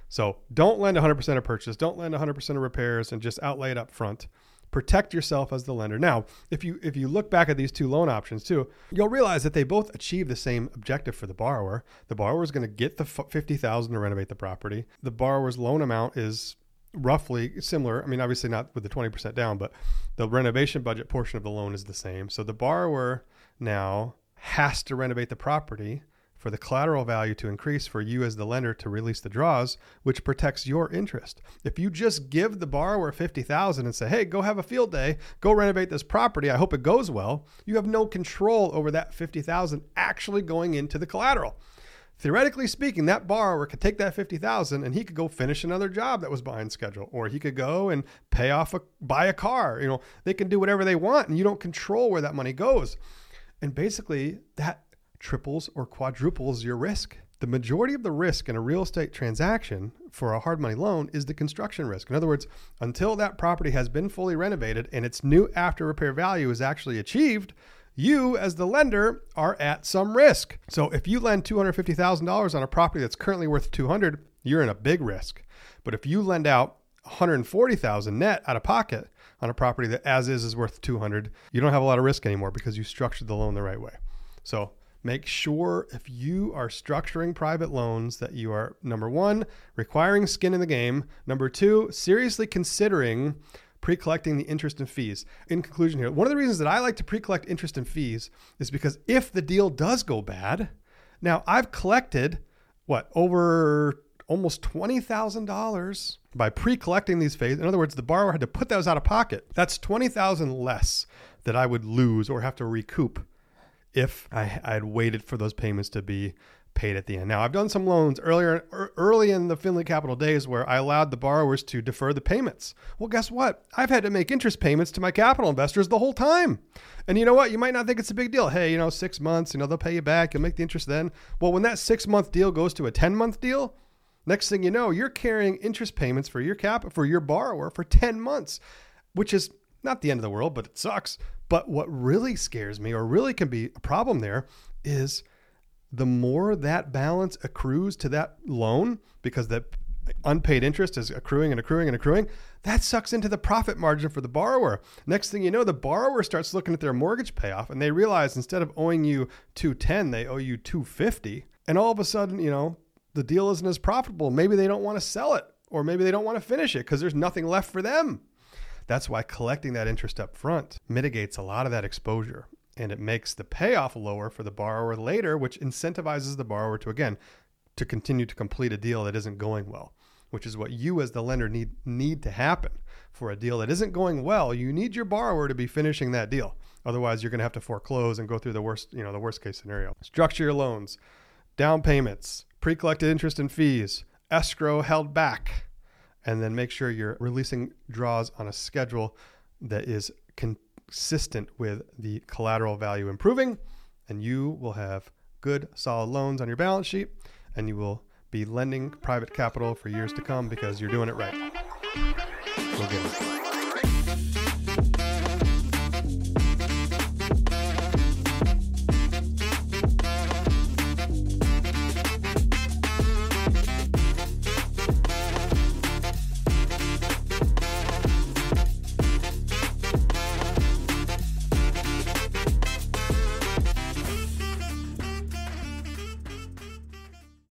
So 0.07 0.37
don't 0.53 0.79
lend 0.79 0.97
100% 0.97 1.37
of 1.37 1.43
purchase, 1.43 1.75
don't 1.75 1.97
lend 1.97 2.13
100% 2.13 2.49
of 2.49 2.55
repairs, 2.57 3.11
and 3.11 3.21
just 3.21 3.41
outlay 3.41 3.71
it 3.71 3.77
up 3.77 3.91
front. 3.91 4.27
Protect 4.71 5.13
yourself 5.13 5.53
as 5.53 5.63
the 5.63 5.73
lender. 5.73 5.97
Now, 5.97 6.25
if 6.51 6.63
you 6.63 6.79
if 6.83 6.97
you 6.97 7.07
look 7.07 7.31
back 7.31 7.47
at 7.47 7.55
these 7.55 7.71
two 7.71 7.87
loan 7.87 8.09
options 8.09 8.43
too, 8.43 8.67
you'll 8.91 9.07
realize 9.07 9.43
that 9.43 9.53
they 9.53 9.63
both 9.63 9.93
achieve 9.95 10.27
the 10.27 10.35
same 10.35 10.69
objective 10.73 11.15
for 11.15 11.27
the 11.27 11.33
borrower. 11.33 11.85
The 12.09 12.15
borrower 12.15 12.43
is 12.43 12.51
going 12.51 12.67
to 12.67 12.73
get 12.73 12.97
the 12.97 13.05
50,000 13.05 13.93
to 13.93 13.99
renovate 13.99 14.27
the 14.27 14.35
property. 14.35 14.85
The 15.01 15.11
borrower's 15.11 15.57
loan 15.57 15.81
amount 15.81 16.17
is 16.17 16.57
roughly 16.95 17.59
similar. 17.61 18.03
I 18.03 18.07
mean, 18.07 18.21
obviously 18.21 18.49
not 18.49 18.73
with 18.73 18.83
the 18.83 18.89
20% 18.89 19.33
down, 19.35 19.57
but 19.57 19.71
the 20.15 20.27
renovation 20.27 20.81
budget 20.81 21.09
portion 21.09 21.37
of 21.37 21.43
the 21.43 21.49
loan 21.49 21.73
is 21.73 21.85
the 21.85 21.93
same. 21.93 22.29
So 22.29 22.43
the 22.43 22.53
borrower 22.53 23.25
now 23.59 24.15
has 24.35 24.83
to 24.83 24.95
renovate 24.95 25.29
the 25.29 25.35
property 25.35 26.03
for 26.37 26.51
the 26.51 26.57
collateral 26.57 27.05
value 27.05 27.33
to 27.33 27.47
increase 27.47 27.87
for 27.87 28.01
you 28.01 28.23
as 28.23 28.35
the 28.35 28.45
lender 28.45 28.73
to 28.73 28.89
release 28.89 29.19
the 29.19 29.29
draws, 29.29 29.77
which 30.03 30.23
protects 30.23 30.67
your 30.67 30.91
interest. 30.91 31.41
If 31.63 31.79
you 31.79 31.89
just 31.89 32.29
give 32.29 32.59
the 32.59 32.67
borrower 32.67 33.11
50,000 33.11 33.85
and 33.85 33.95
say, 33.95 34.07
"Hey, 34.07 34.25
go 34.25 34.41
have 34.41 34.59
a 34.59 34.63
field 34.63 34.91
day, 34.91 35.17
go 35.41 35.51
renovate 35.51 35.89
this 35.89 36.03
property, 36.03 36.51
I 36.51 36.57
hope 36.57 36.73
it 36.73 36.83
goes 36.83 37.09
well," 37.09 37.47
you 37.65 37.75
have 37.77 37.87
no 37.87 38.05
control 38.05 38.69
over 38.73 38.91
that 38.91 39.13
50,000 39.13 39.85
actually 39.95 40.43
going 40.43 40.75
into 40.75 40.99
the 40.99 41.07
collateral. 41.07 41.57
Theoretically 42.17 42.67
speaking, 42.67 43.05
that 43.05 43.27
borrower 43.27 43.65
could 43.65 43.81
take 43.81 43.97
that 43.97 44.15
50,000 44.15 44.83
and 44.83 44.95
he 44.95 45.03
could 45.03 45.15
go 45.15 45.27
finish 45.27 45.63
another 45.63 45.89
job 45.89 46.21
that 46.21 46.31
was 46.31 46.41
behind 46.41 46.71
schedule 46.71 47.09
or 47.11 47.27
he 47.27 47.39
could 47.39 47.55
go 47.55 47.89
and 47.89 48.03
pay 48.31 48.51
off 48.51 48.73
a 48.73 48.81
buy 49.01 49.25
a 49.25 49.33
car. 49.33 49.79
You 49.81 49.87
know, 49.87 50.01
they 50.23 50.33
can 50.33 50.47
do 50.47 50.59
whatever 50.59 50.85
they 50.85 50.95
want 50.95 51.27
and 51.27 51.37
you 51.37 51.43
don't 51.43 51.59
control 51.59 52.09
where 52.09 52.21
that 52.21 52.35
money 52.35 52.53
goes. 52.53 52.95
And 53.61 53.75
basically, 53.75 54.39
that 54.55 54.83
triples 55.19 55.69
or 55.75 55.85
quadruples 55.85 56.63
your 56.63 56.77
risk. 56.77 57.17
The 57.39 57.47
majority 57.47 57.93
of 57.93 58.03
the 58.03 58.11
risk 58.11 58.47
in 58.47 58.55
a 58.55 58.61
real 58.61 58.83
estate 58.83 59.11
transaction 59.11 59.91
for 60.11 60.33
a 60.33 60.39
hard 60.39 60.61
money 60.61 60.75
loan 60.75 61.09
is 61.11 61.25
the 61.25 61.33
construction 61.33 61.85
risk. 61.85 62.09
In 62.09 62.15
other 62.15 62.27
words, 62.27 62.47
until 62.79 63.17
that 63.17 63.37
property 63.37 63.71
has 63.71 63.89
been 63.89 64.07
fully 64.07 64.37
renovated 64.37 64.87
and 64.93 65.05
its 65.05 65.23
new 65.23 65.49
after 65.53 65.85
repair 65.85 66.13
value 66.13 66.49
is 66.49 66.61
actually 66.61 66.97
achieved, 66.97 67.53
you 67.95 68.37
as 68.37 68.55
the 68.55 68.67
lender 68.67 69.23
are 69.35 69.55
at 69.59 69.85
some 69.85 70.15
risk. 70.15 70.57
So 70.69 70.89
if 70.89 71.07
you 71.07 71.19
lend 71.19 71.43
$250,000 71.45 72.55
on 72.55 72.63
a 72.63 72.67
property 72.67 73.01
that's 73.01 73.15
currently 73.15 73.47
worth 73.47 73.71
200, 73.71 74.23
you're 74.43 74.61
in 74.61 74.69
a 74.69 74.75
big 74.75 75.01
risk. 75.01 75.41
But 75.83 75.93
if 75.93 76.05
you 76.05 76.21
lend 76.21 76.45
out 76.45 76.77
140,000 77.03 78.17
net 78.17 78.43
out 78.47 78.55
of 78.55 78.63
pocket 78.63 79.09
on 79.41 79.49
a 79.49 79.53
property 79.53 79.87
that 79.89 80.05
as 80.05 80.27
is 80.27 80.43
is 80.43 80.55
worth 80.55 80.81
200, 80.81 81.31
you 81.51 81.61
don't 81.61 81.73
have 81.73 81.81
a 81.81 81.85
lot 81.85 81.99
of 81.99 82.05
risk 82.05 82.25
anymore 82.25 82.51
because 82.51 82.77
you 82.77 82.83
structured 82.83 83.27
the 83.27 83.35
loan 83.35 83.53
the 83.53 83.61
right 83.61 83.79
way. 83.79 83.93
So 84.43 84.71
make 85.03 85.25
sure 85.25 85.87
if 85.91 86.09
you 86.09 86.51
are 86.53 86.67
structuring 86.67 87.35
private 87.35 87.71
loans 87.71 88.17
that 88.17 88.33
you 88.33 88.51
are 88.51 88.75
number 88.81 89.09
1 89.09 89.45
requiring 89.75 90.25
skin 90.25 90.53
in 90.53 90.59
the 90.59 90.65
game, 90.65 91.05
number 91.27 91.47
2 91.47 91.89
seriously 91.91 92.47
considering 92.47 93.35
pre-collecting 93.85 94.35
the 94.35 94.45
interest 94.45 94.79
and 94.79 94.89
fees. 94.89 95.27
In 95.47 95.61
conclusion 95.61 95.99
here, 95.99 96.09
one 96.09 96.25
of 96.25 96.31
the 96.31 96.35
reasons 96.35 96.57
that 96.57 96.67
I 96.67 96.79
like 96.79 96.95
to 96.95 97.03
pre-collect 97.03 97.47
interest 97.47 97.77
and 97.77 97.87
fees 97.87 98.31
is 98.57 98.71
because 98.71 98.97
if 99.05 99.31
the 99.31 99.43
deal 99.43 99.69
does 99.69 100.01
go 100.01 100.23
bad, 100.23 100.69
now 101.21 101.43
I've 101.45 101.71
collected 101.71 102.39
what 102.87 103.11
over 103.13 104.03
almost 104.25 104.63
$20,000 104.63 106.17
by 106.33 106.49
pre-collecting 106.49 107.19
these 107.19 107.35
fees. 107.35 107.59
In 107.59 107.67
other 107.67 107.77
words, 107.77 107.93
the 107.93 108.01
borrower 108.01 108.31
had 108.31 108.41
to 108.41 108.47
put 108.47 108.69
those 108.69 108.87
out 108.87 108.97
of 108.97 109.03
pocket. 109.03 109.45
That's 109.53 109.77
20,000 109.77 110.51
less 110.51 111.05
that 111.43 111.55
I 111.55 111.67
would 111.67 111.85
lose 111.85 112.27
or 112.27 112.41
have 112.41 112.55
to 112.55 112.65
recoup 112.65 113.23
if 113.93 114.27
I 114.31 114.45
had 114.45 114.83
waited 114.83 115.23
for 115.23 115.37
those 115.37 115.53
payments 115.53 115.89
to 115.89 116.01
be 116.01 116.33
paid 116.75 116.95
at 116.95 117.07
the 117.07 117.17
end. 117.17 117.27
Now, 117.27 117.41
I've 117.41 117.51
done 117.51 117.69
some 117.69 117.87
loans 117.87 118.19
earlier, 118.19 118.65
early 118.97 119.31
in 119.31 119.47
the 119.47 119.57
Finley 119.57 119.83
Capital 119.83 120.15
days 120.15 120.47
where 120.47 120.67
I 120.69 120.75
allowed 120.75 121.09
the 121.09 121.17
borrowers 121.17 121.63
to 121.63 121.81
defer 121.81 122.13
the 122.13 122.21
payments. 122.21 122.75
Well, 122.99 123.07
guess 123.07 123.31
what? 123.31 123.65
I've 123.75 123.89
had 123.89 124.03
to 124.03 124.09
make 124.11 124.29
interest 124.29 124.59
payments 124.59 124.91
to 124.91 125.01
my 125.01 125.09
capital 125.09 125.49
investors 125.49 125.87
the 125.87 125.97
whole 125.97 126.13
time. 126.13 126.59
And 127.07 127.17
you 127.17 127.25
know 127.25 127.33
what? 127.33 127.51
You 127.51 127.57
might 127.57 127.73
not 127.73 127.87
think 127.87 127.99
it's 127.99 128.11
a 128.11 128.15
big 128.15 128.31
deal. 128.31 128.49
Hey, 128.49 128.71
you 128.71 128.77
know, 128.77 128.89
six 128.89 129.19
months, 129.19 129.53
you 129.53 129.59
know, 129.59 129.65
they'll 129.65 129.77
pay 129.77 129.95
you 129.95 130.01
back. 130.01 130.33
You'll 130.33 130.43
make 130.43 130.57
the 130.57 130.63
interest 130.63 130.87
then. 130.87 131.11
Well, 131.39 131.53
when 131.53 131.63
that 131.63 131.79
six 131.79 132.05
month 132.05 132.31
deal 132.31 132.51
goes 132.51 132.73
to 132.75 132.85
a 132.85 132.91
10 132.91 133.15
month 133.15 133.39
deal, 133.39 133.73
next 134.25 134.49
thing 134.49 134.61
you 134.61 134.71
know, 134.71 134.91
you're 134.91 135.09
carrying 135.09 135.55
interest 135.57 135.95
payments 135.95 136.29
for 136.29 136.41
your 136.41 136.55
cap 136.55 136.93
for 136.93 137.05
your 137.05 137.21
borrower 137.21 137.71
for 137.71 137.83
10 137.83 138.19
months, 138.19 138.59
which 139.13 139.33
is 139.33 139.49
not 139.81 140.01
the 140.01 140.11
end 140.11 140.19
of 140.19 140.23
the 140.23 140.29
world, 140.29 140.53
but 140.53 140.65
it 140.65 140.77
sucks. 140.77 141.17
But 141.47 141.69
what 141.69 141.87
really 141.89 142.35
scares 142.35 142.79
me 142.79 142.93
or 142.93 143.05
really 143.05 143.33
can 143.33 143.47
be 143.47 143.69
a 143.75 143.79
problem 143.79 144.19
there 144.19 144.47
is 144.83 145.23
the 145.95 146.05
more 146.05 146.55
that 146.55 146.91
balance 146.91 147.37
accrues 147.43 147.95
to 147.97 148.09
that 148.09 148.37
loan 148.45 148.99
because 149.21 149.47
that 149.47 149.63
unpaid 150.23 150.63
interest 150.63 150.97
is 150.97 151.09
accruing 151.09 151.51
and 151.51 151.59
accruing 151.59 151.87
and 151.87 151.95
accruing, 151.95 152.27
that 152.63 152.83
sucks 152.83 153.13
into 153.13 153.29
the 153.29 153.37
profit 153.37 153.77
margin 153.77 154.09
for 154.09 154.21
the 154.21 154.27
borrower. 154.27 154.81
Next 155.05 155.31
thing 155.31 155.43
you 155.43 155.51
know, 155.51 155.63
the 155.63 155.73
borrower 155.73 156.23
starts 156.23 156.53
looking 156.53 156.73
at 156.73 156.79
their 156.79 156.93
mortgage 156.93 157.35
payoff 157.35 157.69
and 157.69 157.81
they 157.81 157.91
realize 157.91 158.35
instead 158.35 158.61
of 158.61 158.71
owing 158.75 159.03
you 159.03 159.27
210, 159.55 160.11
they 160.11 160.27
owe 160.27 160.37
you 160.37 160.57
250. 160.57 161.45
And 161.67 161.77
all 161.77 161.91
of 161.91 161.99
a 161.99 162.05
sudden, 162.05 162.39
you 162.39 162.51
know, 162.51 162.77
the 163.13 163.23
deal 163.23 163.49
isn't 163.49 163.67
as 163.67 163.77
profitable. 163.77 164.29
Maybe 164.29 164.55
they 164.55 164.67
don't 164.67 164.83
want 164.83 164.97
to 164.97 165.01
sell 165.01 165.33
it 165.35 165.45
or 165.71 165.83
maybe 165.83 166.03
they 166.03 166.11
don't 166.11 166.25
want 166.25 166.37
to 166.37 166.41
finish 166.41 166.75
it 166.75 166.79
because 166.79 166.99
there's 167.01 167.15
nothing 167.15 167.45
left 167.45 167.71
for 167.71 167.81
them. 167.81 168.21
That's 168.87 169.09
why 169.09 169.23
collecting 169.23 169.73
that 169.73 169.87
interest 169.87 170.19
up 170.19 170.35
front 170.35 170.79
mitigates 170.87 171.37
a 171.37 171.41
lot 171.41 171.65
of 171.65 171.71
that 171.71 171.85
exposure 171.85 172.47
and 172.77 172.91
it 172.91 172.99
makes 172.99 173.33
the 173.33 173.43
payoff 173.43 173.95
lower 173.95 174.29
for 174.29 174.43
the 174.43 174.51
borrower 174.51 174.95
later, 174.95 175.37
which 175.37 175.59
incentivizes 175.59 176.37
the 176.37 176.43
borrower 176.43 176.77
to 176.77 176.89
again 176.89 177.17
to 177.75 177.85
continue 177.85 178.25
to 178.25 178.35
complete 178.35 178.73
a 178.73 178.77
deal 178.77 179.03
that 179.03 179.15
isn't 179.15 179.37
going 179.37 179.69
well, 179.69 179.93
which 180.29 180.45
is 180.45 180.57
what 180.57 180.71
you 180.71 181.01
as 181.01 181.11
the 181.11 181.23
lender 181.23 181.49
need 181.49 181.71
need 181.85 182.23
to 182.23 182.31
happen 182.31 182.71
for 183.11 183.31
a 183.31 183.35
deal 183.35 183.59
that 183.59 183.69
isn't 183.69 183.93
going 183.93 184.23
well. 184.23 184.53
You 184.53 184.73
need 184.73 184.95
your 184.95 185.05
borrower 185.05 185.47
to 185.47 185.55
be 185.55 185.67
finishing 185.67 186.11
that 186.11 186.29
deal. 186.29 186.55
Otherwise, 186.85 187.23
you're 187.23 187.29
going 187.29 187.39
to 187.39 187.43
have 187.43 187.51
to 187.53 187.61
foreclose 187.61 188.19
and 188.19 188.27
go 188.27 188.37
through 188.37 188.53
the 188.53 188.61
worst, 188.61 188.93
you 188.93 189.03
know, 189.03 189.11
the 189.11 189.19
worst 189.19 189.41
case 189.41 189.57
scenario. 189.57 189.95
Structure 190.01 190.43
your 190.43 190.53
loans, 190.53 190.97
down 191.57 191.81
payments, 191.81 192.45
pre-collected 192.61 193.09
interest 193.09 193.39
and 193.39 193.51
fees, 193.51 194.05
escrow 194.29 194.81
held 194.81 195.13
back, 195.13 195.65
and 196.25 196.41
then 196.41 196.53
make 196.53 196.71
sure 196.71 196.91
you're 196.91 197.17
releasing 197.19 197.71
draws 197.89 198.31
on 198.37 198.47
a 198.47 198.53
schedule 198.53 199.15
that 199.61 199.85
is 199.85 200.11
con- 200.35 200.57
consistent 200.87 201.49
with 201.57 201.81
the 201.97 202.21
collateral 202.27 202.77
value 202.77 203.09
improving, 203.09 203.57
and 204.09 204.23
you 204.23 204.57
will 204.59 204.73
have 204.73 205.11
good, 205.41 205.67
solid 205.75 206.09
loans 206.09 206.41
on 206.41 206.47
your 206.47 206.57
balance 206.57 206.87
sheet, 206.87 207.09
and 207.55 207.67
you 207.67 207.75
will 207.75 208.03
be 208.31 208.45
lending 208.45 208.89
private 208.89 209.33
capital 209.33 209.75
for 209.75 209.89
years 209.89 210.11
to 210.13 210.21
come 210.21 210.49
because 210.49 210.81
you're 210.81 210.89
doing 210.89 211.09
it 211.09 211.15
right. 211.15 211.53
We'll. 212.77 213.44